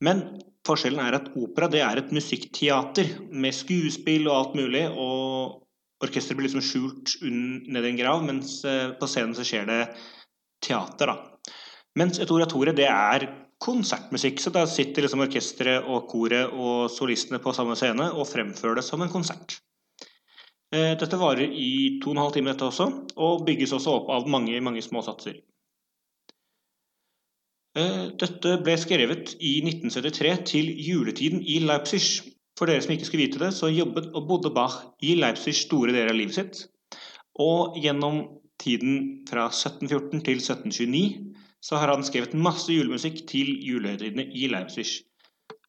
Men 0.00 0.22
forskjellen 0.64 1.02
er 1.02 1.18
at 1.18 1.28
opera 1.36 1.68
det 1.68 1.82
er 1.84 2.00
et 2.00 2.12
musikkteater 2.14 3.10
med 3.28 3.56
skuespill 3.56 4.28
og 4.30 4.36
alt 4.38 4.56
mulig. 4.56 4.86
Og 4.88 5.27
orkesteret 6.04 6.38
blir 6.38 6.48
liksom 6.48 6.64
skjult 6.64 7.16
ned 7.22 7.84
i 7.84 7.90
en 7.90 7.98
grav, 7.98 8.22
mens 8.26 8.60
på 8.62 9.08
scenen 9.10 9.34
så 9.34 9.46
skjer 9.46 9.66
det 9.68 9.82
teater. 10.62 11.10
da. 11.10 11.54
Mens 11.98 12.20
et 12.22 12.30
oratorie 12.30 12.76
det 12.76 12.86
er 12.86 13.26
konsertmusikk. 13.62 14.40
Så 14.40 14.52
da 14.54 14.64
sitter 14.70 15.04
liksom 15.04 15.24
orkesteret 15.24 15.86
og 15.90 16.06
koret 16.10 16.54
og 16.54 16.88
solistene 16.92 17.40
på 17.42 17.54
samme 17.56 17.76
scene 17.78 18.10
og 18.12 18.28
fremfører 18.30 18.78
det 18.78 18.86
som 18.86 19.02
en 19.02 19.12
konsert. 19.12 19.58
Eh, 20.74 20.94
dette 21.00 21.18
varer 21.18 21.48
i 21.48 21.98
to 22.02 22.12
og 22.12 22.16
en 22.16 22.22
halv 22.22 22.34
time, 22.36 22.52
dette 22.52 22.66
også, 22.68 22.88
og 23.16 23.44
bygges 23.46 23.72
også 23.72 23.94
opp 24.00 24.10
av 24.12 24.28
mange, 24.30 24.58
mange 24.60 24.82
små 24.84 25.02
satser. 25.04 25.40
Eh, 27.78 28.04
dette 28.20 28.58
ble 28.64 28.74
skrevet 28.80 29.34
i 29.40 29.58
1973 29.64 30.34
til 30.52 30.68
juletiden 30.84 31.40
i 31.40 31.60
Leipzig. 31.64 32.34
For 32.58 32.66
dere 32.66 32.82
som 32.82 32.90
ikke 32.94 33.06
skulle 33.06 33.28
vite 33.28 33.38
det, 33.38 33.52
så 33.54 33.70
jobbet 33.70 34.10
og 34.18 34.26
bodde 34.26 34.50
Bach 34.54 34.80
i 35.04 35.14
Leipzig 35.14 35.54
store 35.54 35.94
deler 35.94 36.10
av 36.10 36.18
livet 36.18 36.34
sitt. 36.34 36.64
Og 37.38 37.76
gjennom 37.78 38.24
tiden 38.58 39.22
fra 39.30 39.46
1714 39.52 40.24
til 40.26 40.40
1729 40.42 41.36
så 41.62 41.78
har 41.78 41.92
han 41.92 42.02
skrevet 42.06 42.34
masse 42.38 42.72
julemusikk 42.72 43.22
til 43.30 43.50
julehøytidene 43.62 44.26
i 44.34 44.48
Leipzig. 44.50 44.86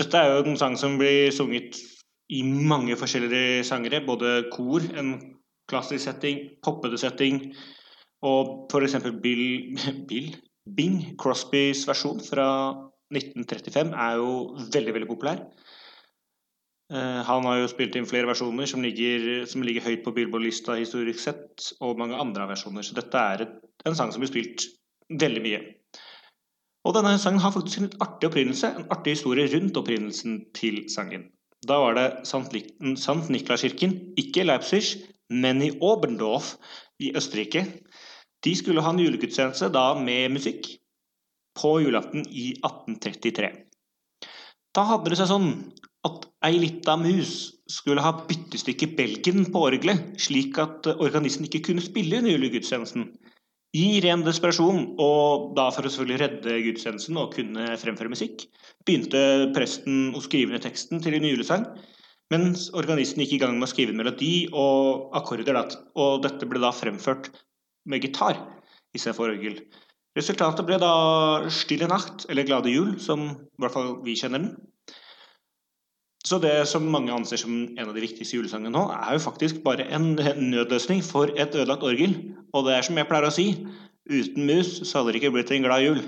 Dette 0.01 0.19
er 0.19 0.35
jo 0.35 0.45
en 0.51 0.59
sang 0.59 0.77
som 0.81 0.99
blir 0.99 1.31
sunget 1.33 1.79
i 2.31 2.43
mange 2.43 2.97
forskjellige 2.99 3.65
sangere, 3.65 4.03
både 4.07 4.51
kor, 4.53 4.85
en 4.99 5.15
klassisk 5.71 6.05
setting, 6.05 6.43
poppede 6.63 6.99
setting, 6.99 7.55
og 8.27 8.71
f.eks. 8.71 8.97
Bill, 9.23 9.45
Bill 10.09 10.31
Bing 10.77 11.17
Crosbys 11.21 11.87
versjon 11.89 12.21
fra 12.25 12.47
1935 13.15 13.95
er 13.97 14.19
jo 14.21 14.31
veldig, 14.73 14.95
veldig 14.97 15.11
populær. 15.11 15.43
Uh, 16.91 17.23
han 17.27 17.47
har 17.47 17.61
jo 17.61 17.71
spilt 17.71 17.95
inn 17.99 18.09
flere 18.09 18.27
versjoner 18.27 18.67
som 18.67 18.83
ligger, 18.83 19.45
som 19.50 19.62
ligger 19.62 19.87
høyt 19.87 20.03
på 20.05 20.15
Billboard-lista 20.15 20.75
historisk 20.79 21.23
sett, 21.23 21.71
og 21.81 21.99
mange 21.99 22.19
andre 22.19 22.49
versjoner. 22.50 22.87
Så 22.87 22.97
dette 22.99 23.27
er 23.35 23.45
et, 23.47 23.53
en 23.87 23.99
sang 23.99 24.11
som 24.12 24.23
blir 24.23 24.33
spilt 24.33 24.67
veldig 25.21 25.45
mye. 25.45 25.61
Og 26.89 26.97
denne 26.97 27.19
sangen 27.21 27.43
har 27.45 27.53
faktisk 27.55 27.83
en 27.83 27.93
artig 28.03 28.31
opprinnelse, 28.31 28.73
en 28.73 28.91
artig 28.91 29.19
historie 29.19 29.50
rundt 29.53 29.77
opprinnelsen 29.77 30.41
til 30.57 30.83
sangen. 30.93 31.29
Da 31.69 31.77
var 31.77 31.97
det 31.99 32.07
Sankt 32.25 32.55
Niklaskirken, 33.31 34.15
ikke 34.19 34.47
Leipzig, 34.47 35.03
men 35.29 35.61
i 35.62 35.75
Oberndorf 35.77 36.55
i 36.99 37.12
Østerrike. 37.17 37.67
De 38.45 38.55
skulle 38.57 38.83
ha 38.85 38.93
en 38.95 39.03
julegudstjeneste 39.03 39.69
da 39.75 39.93
med 40.01 40.33
musikk 40.37 40.69
på 41.61 41.75
julaften 41.85 42.25
i 42.29 42.53
1833. 42.57 43.51
Da 44.77 44.87
hadde 44.87 45.13
det 45.13 45.19
seg 45.19 45.29
sånn 45.33 45.51
at 46.09 46.25
ei 46.47 46.57
lita 46.63 46.95
mus 46.97 47.35
skulle 47.71 48.03
ha 48.05 48.15
byttestykket 48.29 48.95
Belgen 48.99 49.45
på 49.53 49.65
orgelet, 49.69 50.15
slik 50.23 50.57
at 50.63 50.89
organisten 50.97 51.47
ikke 51.47 51.65
kunne 51.69 51.85
spille 51.85 52.23
under 52.23 52.33
julegudstjenesten. 52.33 53.11
I 53.77 54.01
ren 54.03 54.25
desperasjon, 54.27 54.97
og 54.99 55.53
da 55.55 55.69
for 55.71 55.87
å 55.87 55.91
selvfølgelig 55.93 56.21
redde 56.25 56.57
gudstjenesten 56.65 57.19
og 57.21 57.37
kunne 57.37 57.69
fremføre 57.79 58.11
musikk, 58.11 58.49
begynte 58.89 59.51
presten 59.55 60.09
å 60.17 60.23
skrive 60.25 60.57
ned 60.57 60.65
teksten 60.65 61.03
til 61.05 61.15
en 61.15 61.29
julesang, 61.29 61.69
mens 62.35 62.67
organisten 62.79 63.23
gikk 63.23 63.37
i 63.37 63.41
gang 63.45 63.55
med 63.59 63.69
å 63.69 63.71
skrive 63.71 63.95
en 63.95 64.01
melodi 64.01 64.49
og 64.51 65.15
akkorder. 65.19 65.61
Og 65.95 66.25
dette 66.25 66.49
ble 66.51 66.63
da 66.63 66.73
fremført 66.75 67.31
med 67.87 68.03
gitar 68.05 68.39
istedenfor 68.97 69.33
orgel. 69.33 69.61
Resultatet 70.19 70.67
ble 70.67 70.79
da 70.83 70.93
'Stille 71.49 71.87
natt', 71.87 72.27
eller 72.29 72.45
'Glade 72.45 72.73
jul', 72.73 72.99
som 72.99 73.21
i 73.31 73.63
hvert 73.63 73.73
fall 73.73 73.93
vi 74.05 74.17
kjenner 74.19 74.39
den. 74.39 74.57
Så 76.25 76.39
det 76.39 76.69
som 76.69 76.83
mange 76.83 77.13
anser 77.13 77.37
som 77.41 77.53
en 77.79 77.89
av 77.89 77.95
de 77.95 78.03
viktigste 78.03 78.37
julesangene 78.37 78.75
nå, 78.75 78.83
er 78.93 79.15
jo 79.17 79.25
faktisk 79.25 79.63
bare 79.65 79.87
en 79.89 80.17
nødløsning 80.17 81.01
for 81.05 81.31
et 81.33 81.55
ødelagt 81.55 81.83
orgel. 81.83 82.35
Og 82.53 82.67
det 82.67 82.75
er 82.77 82.83
som 82.83 82.99
jeg 82.99 83.09
pleier 83.09 83.27
å 83.27 83.33
si, 83.33 83.47
uten 84.11 84.47
mus 84.47 84.83
så 84.85 84.99
hadde 84.99 85.15
det 85.15 85.23
ikke 85.23 85.33
blitt 85.39 85.51
en 85.51 85.65
glad 85.65 85.87
jul. 85.87 86.03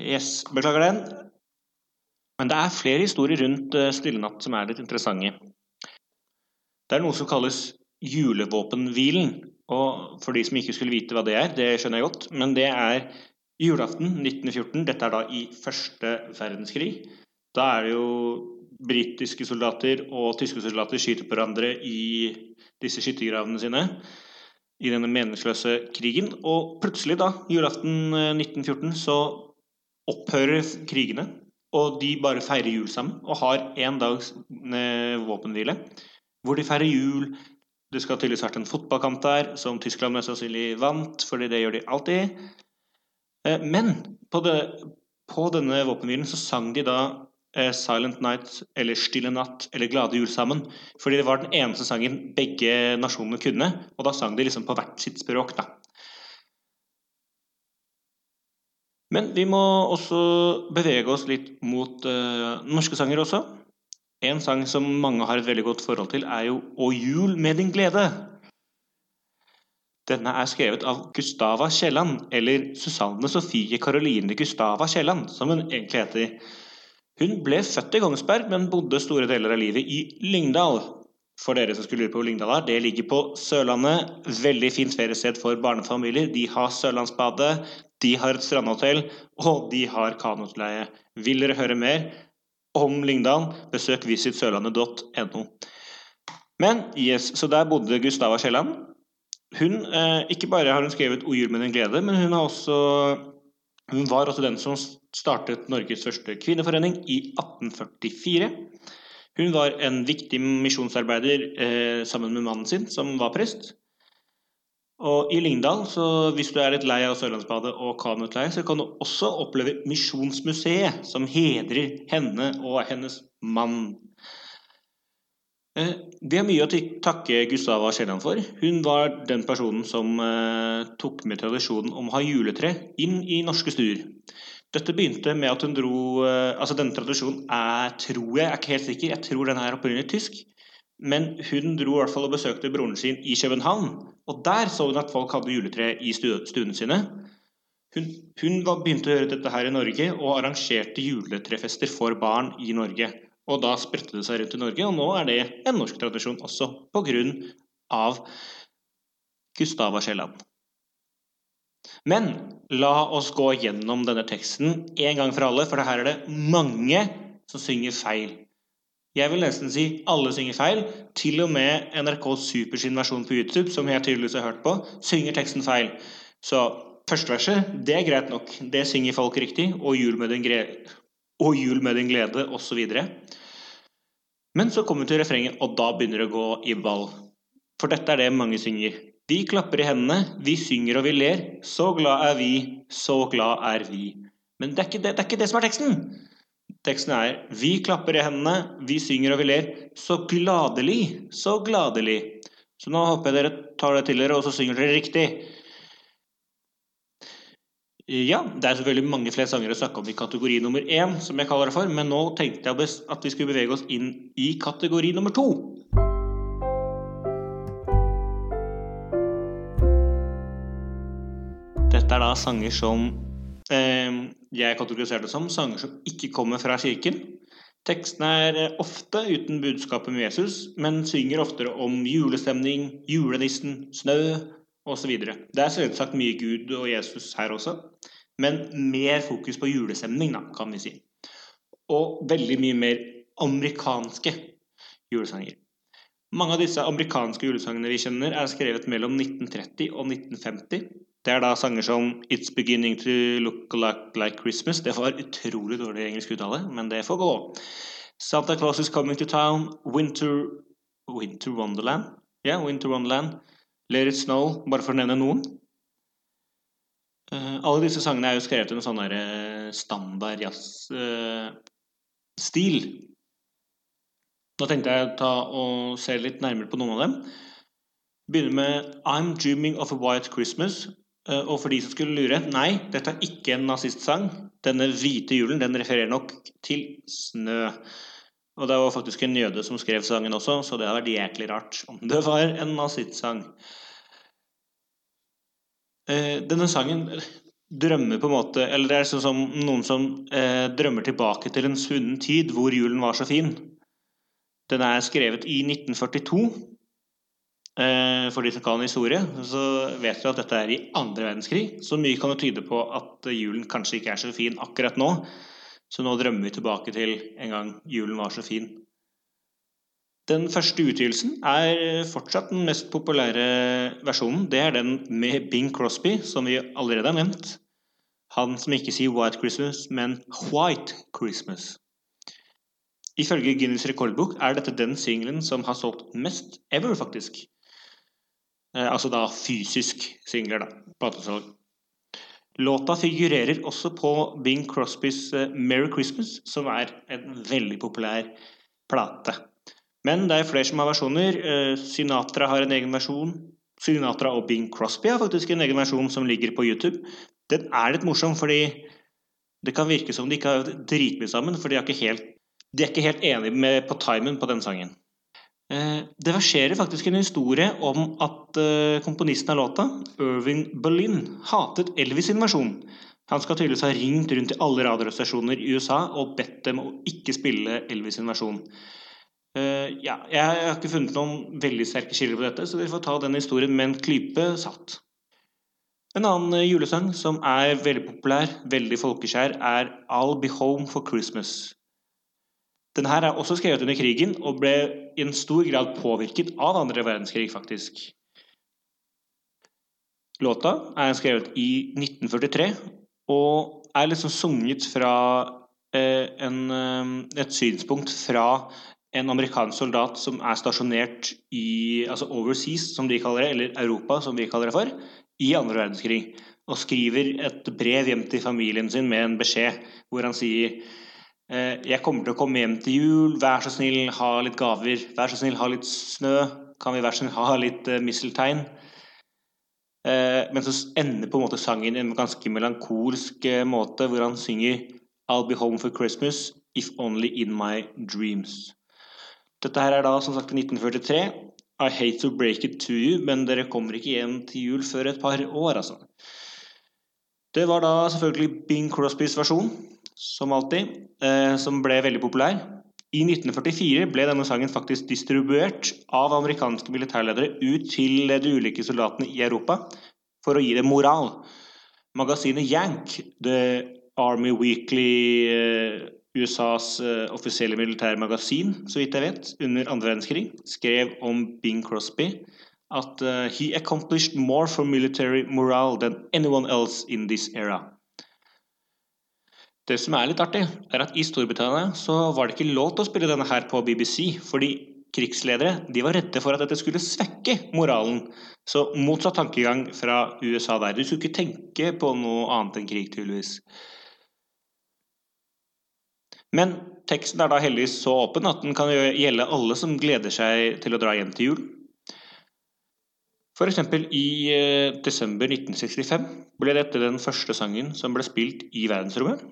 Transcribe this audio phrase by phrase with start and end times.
[0.00, 1.02] Yes, beklager den.
[2.38, 5.32] Men det er flere historier rundt uh, Stille natt som er litt interessante.
[6.86, 7.72] Det er noe som kalles
[8.04, 9.32] julevåpenhvilen.
[9.72, 12.52] Og for de som ikke skulle vite hva det er, det skjønner jeg godt, men
[12.54, 13.08] det er
[13.62, 14.84] julaften 1914.
[14.86, 16.90] Dette er da i første verdenskrig.
[17.56, 18.06] Da er det jo
[18.86, 22.34] britiske soldater og tyske soldater skyter på hverandre i
[22.82, 23.82] disse skyttergravene sine
[24.84, 26.30] i denne meningsløse krigen.
[26.44, 29.18] Og plutselig, da, julaften 1914, eh, så
[30.10, 31.26] opphører krigene.
[31.76, 35.78] Og de bare feirer jul sammen og har én dags eh, våpenhvile.
[36.44, 37.32] Hvor de feirer jul.
[37.94, 41.76] Det skal tydeligvis vært en fotballkamp der, som Tyskland mest sannsynlig vant, fordi det gjør
[41.76, 42.40] de alltid.
[43.46, 43.94] Eh, men
[44.30, 44.58] på, det,
[45.30, 47.00] på denne våpenhvilen så sang de da
[47.56, 50.60] Eh, Silent Night eller Stille natt eller Glade jul sammen.
[51.00, 54.76] Fordi det var den eneste sangen begge nasjonene kunne, og da sang de liksom på
[54.76, 55.56] hvert sitt språk.
[55.56, 55.64] da.
[59.14, 59.62] Men vi må
[59.94, 60.18] også
[60.74, 63.40] bevege oss litt mot uh, norske sanger også.
[64.26, 67.56] En sang som mange har et veldig godt forhold til, er jo 'Å jul med
[67.56, 68.10] din glede'.
[70.06, 76.04] Denne er skrevet av Gustava Kielland, eller Susanne Sofie Caroline Gustava Kielland, som hun egentlig
[76.04, 76.38] heter.
[77.18, 80.78] Hun ble født i Kongsberg, men bodde store deler av livet i Lyngdal.
[81.40, 84.12] For dere som skulle lure på hvor Lyngdal er, det ligger på Sørlandet.
[84.42, 86.30] Veldig fint feriested for barnefamilier.
[86.32, 87.66] De har Sørlandsbadet,
[88.04, 89.02] de har et strandhotell,
[89.42, 90.86] og de har kanotleie.
[91.16, 92.06] Vil dere høre mer
[92.84, 95.44] om Lyngdal, besøk visitsørlandet.no.
[96.62, 98.74] Men yes, så der bodde Gustava Kielland.
[99.58, 102.76] Hun, eh, ikke bare har hun skrevet 'O jul med din glede', men hun, også,
[103.92, 104.76] hun var også den som
[105.14, 108.50] startet Norges første kvinneforening i 1844.
[109.36, 113.74] Hun var en viktig misjonsarbeider eh, sammen med mannen sin, som var prest.
[114.96, 115.82] Og i Lyngdal,
[116.38, 121.04] hvis du er litt lei av Sørlandsbadet og kanoutleie, så kan du også oppleve Misjonsmuseet,
[121.04, 123.98] som hedrer henne og hennes mann.
[125.76, 128.40] Det vi har mye å takke Gustava Kielland for.
[128.62, 133.42] Hun var den personen som eh, tok med tradisjonen om å ha juletre inn i
[133.44, 134.00] norske stuer.
[134.72, 138.56] Dette begynte med at hun dro eh, altså Denne tradisjonen er, tror jeg, jeg er
[138.56, 140.40] ikke helt sikker, jeg tror den er opprinnelig tysk.
[140.98, 143.90] Men hun dro i hvert fall og besøkte broren sin i København.
[144.26, 146.98] Og der så hun at folk hadde juletre i stuene sine.
[147.96, 148.08] Hun,
[148.40, 153.12] hun begynte å gjøre dette her i Norge og arrangerte juletrefester for barn i Norge.
[153.46, 156.40] Og da spredte det seg rundt i Norge, og nå er det en norsk tradisjon
[156.42, 158.08] også pga.
[159.56, 160.42] Gustava Kielland.
[162.04, 162.26] Men
[162.74, 167.04] la oss gå gjennom denne teksten en gang for alle, for her er det mange
[167.50, 168.34] som synger feil.
[169.16, 170.82] Jeg vil nesten si alle synger feil.
[171.16, 175.32] Til og med NRK Super versjon på YouTube, som jeg tydeligvis har hørt på, synger
[175.32, 175.88] teksten feil.
[176.44, 176.60] Så
[177.08, 178.52] første verset, det er greit nok.
[178.72, 179.72] Det synger folk riktig.
[179.80, 180.44] Og jul med din,
[181.40, 182.84] og jul med din glede, osv.
[184.56, 187.08] Men så kommer vi til refrenget, og da begynner det å gå i ball.
[187.80, 189.00] For dette er det mange synger.
[189.28, 191.44] Vi klapper i hendene, vi synger og vi ler.
[191.64, 192.52] Så glad er vi,
[192.92, 194.14] så glad er vi.
[194.60, 195.96] Men det er ikke det, det, er ikke det som er teksten.
[196.86, 199.70] Teksten er Vi klapper i hendene, vi synger og vi ler.
[199.98, 202.18] Så gladelig, så gladelig.
[202.78, 205.26] Så nå håper jeg dere tar det til dere, og så synger dere riktig.
[208.06, 211.40] Ja, det er selvfølgelig mange flere sanger å snakke om i kategori nummer én, som
[211.42, 214.52] jeg kaller det for, men nå tenkte jeg at vi skulle bevege oss inn i
[214.62, 215.48] kategori nummer to.
[221.90, 223.08] Dette er da sanger som
[223.70, 227.18] jeg kategoriserer det som sanger som ikke kommer fra kirken.
[227.86, 234.18] Tekstene er eh, ofte uten budskapet om Jesus, men synger oftere om julestemning, julenissen, snø
[234.86, 235.12] osv.
[235.22, 237.76] Det er selvsagt mye Gud og Jesus her også,
[238.42, 240.92] men mer fokus på julestemning, da, kan vi si.
[241.94, 243.04] Og veldig mye mer
[243.46, 244.34] amerikanske
[245.14, 245.54] julesanger.
[246.34, 250.88] Mange av disse amerikanske julesangene vi kjenner, er skrevet mellom 1930 og 1950.
[251.26, 253.10] Det er da sanger som It's Beginning To
[253.42, 254.80] Look Like, like Christmas.
[254.80, 257.54] Det var utrolig dårlig engelsk uttale, men det får gå.
[258.22, 259.78] Santa Claus Is Coming To Town.
[259.84, 260.46] Winter
[261.10, 262.04] Winter Wonderland.
[262.44, 263.28] Ja, yeah, Winter Wonderland.
[263.90, 265.42] Let It Snow, bare for å nevne noen.
[267.32, 270.94] Uh, alle disse sangene er jo skrevet i en sånn uh, standard jazz-stil.
[272.86, 273.02] Uh,
[274.60, 277.18] Nå tenkte jeg å ta og se litt nærmere på noen av dem.
[278.30, 282.38] Begynner med I'm Dreaming of a White Christmas Eh, og for de som skulle lure
[282.44, 284.28] nei, dette er ikke en nazistsang.
[284.62, 286.30] Denne hvite julen den refererer nok
[286.66, 287.72] til snø.
[288.56, 291.48] Og det var faktisk en jøde som skrev sangen også, så det hadde vært jæklig
[291.50, 293.42] rart om det var en nazistsang.
[296.08, 297.08] Eh, denne sangen
[297.66, 301.66] drømmer på en måte Eller det er sånn som noen som eh, drømmer tilbake til
[301.66, 303.50] en svunnen tid hvor julen var så fin.
[304.70, 306.46] Den er skrevet i 1942.
[307.76, 309.62] Eh, for de som kan historie, så
[310.00, 311.82] vet du at dette er i andre verdenskrig.
[311.84, 315.10] Så mye kan jo tyde på at julen kanskje ikke er så fin akkurat nå.
[315.92, 318.70] Så nå drømmer vi tilbake til en gang julen var så fin.
[320.26, 323.44] Den første utgivelsen er fortsatt den mest populære
[324.08, 324.48] versjonen.
[324.50, 327.58] Det er den med Bing Crosby, som vi allerede har nevnt.
[328.34, 330.16] Han som ikke sier White Christmas, men
[330.50, 331.76] White Christmas.
[333.16, 337.44] Ifølge Guinness rekordbok er dette den singelen som har solgt mest ever, faktisk.
[338.76, 340.68] Eh, altså da fysisk singler, da.
[341.00, 341.52] Platesalg.
[342.56, 344.10] Låta figurerer også på
[344.44, 348.30] Bing Crosbys uh, 'Merry Christmas', som er en veldig populær
[348.88, 349.34] plate.
[350.08, 351.36] Men det er flere som har versjoner.
[351.36, 353.34] Uh, Sinatra har en egen versjon.
[353.80, 357.04] Sinatra og Bing Crosby har faktisk en egen versjon som ligger på YouTube.
[357.52, 358.88] Den er litt morsom, fordi
[359.66, 362.24] det kan virke som de ikke har dritmye sammen, for de er ikke helt
[362.76, 364.96] de er ikke helt enige med, på timen på den sangen.
[365.66, 369.86] Eh, det verserer faktisk en historie om at eh, komponisten av låta,
[370.22, 372.76] Irving Berlin, hatet Elvis' invasjon.
[373.32, 376.92] Han skal tydeligvis ha ringt rundt til alle radiostasjoner i USA og bedt dem å
[377.10, 378.60] ikke spille Elvis' invasjon.
[379.56, 383.00] Uh, ja, jeg har ikke funnet noen veldig sterke kilder på dette, så vi får
[383.06, 384.98] ta den historien med en klype salt.
[386.16, 391.72] En annen julesang som er veldig populær, veldig folkeskjær, er I'll Be Home for Christmas.
[392.96, 394.74] Denne er også skrevet under krigen og ble
[395.16, 398.00] i en stor grad påvirket av andre verdenskrig, faktisk.
[400.40, 402.70] Låta er skrevet i 1943
[403.32, 405.12] og er liksom sunget fra
[405.96, 408.46] eh, en, eh, et synspunkt fra
[409.16, 414.20] en amerikansk soldat som er stasjonert i altså overseas, som de kaller det, eller Europa,
[414.20, 414.92] som vi kaller det for,
[415.40, 416.20] i andre verdenskrig.
[416.66, 419.78] Og skriver et brev hjem til familien sin med en beskjed
[420.10, 420.80] hvor han sier
[421.46, 425.02] jeg kommer til å komme hjem til jul, vær så snill, ha litt gaver.
[425.14, 426.34] Vær så snill, ha litt snø.
[426.82, 428.64] Kan vi vær så snill ha litt uh, misteltein?
[430.06, 434.34] Uh, men så ender på en måte sangen i en ganske melankolsk måte, hvor han
[434.38, 434.82] synger
[435.30, 438.72] I'll be home for Christmas if only in my dreams.
[439.62, 441.22] Dette her er da som sagt 1943.
[441.78, 445.10] I hate to break it to you, men dere kommer ikke hjem til jul før
[445.10, 445.98] et par år, altså.
[447.54, 449.70] Det var da selvfølgelig Bing Crosbys versjon
[450.16, 450.88] som alltid,
[451.22, 452.58] eh, som ble veldig populær.
[453.14, 459.28] I 1944 ble denne sangen faktisk distribuert av amerikanske militærledere ut til de ulike soldatene
[459.28, 459.78] i Europa
[460.44, 461.44] for å gi dem moral.
[462.16, 463.86] Magasinet Yank, The
[464.18, 471.14] Army Weekly, eh, USAs eh, offisielle militærmagasin, så vidt jeg vet, under andre verdenskrig, skrev
[471.24, 472.32] om Bing Crosby
[472.90, 477.95] at uh, he accomplished more for military morale than anyone else in this era.
[479.86, 483.04] Det som er litt artig, er at i Storbritannia så var det ikke lov til
[483.04, 484.70] å spille denne her på BBC, fordi
[485.14, 488.24] krigsledere de var redde for at dette skulle svekke moralen.
[488.66, 490.96] Så motsatt tankegang fra USA der.
[490.96, 493.60] Du skulle ikke tenke på noe annet enn krig, tydeligvis.
[496.56, 496.74] Men
[497.06, 500.96] teksten er da heldigvis så åpen at den kan gjelde alle som gleder seg til
[500.96, 501.62] å dra hjem til jul.
[503.56, 503.78] F.eks.
[504.12, 506.26] i eh, desember 1965
[506.60, 509.46] ble dette den første sangen som ble spilt i verdensrommet.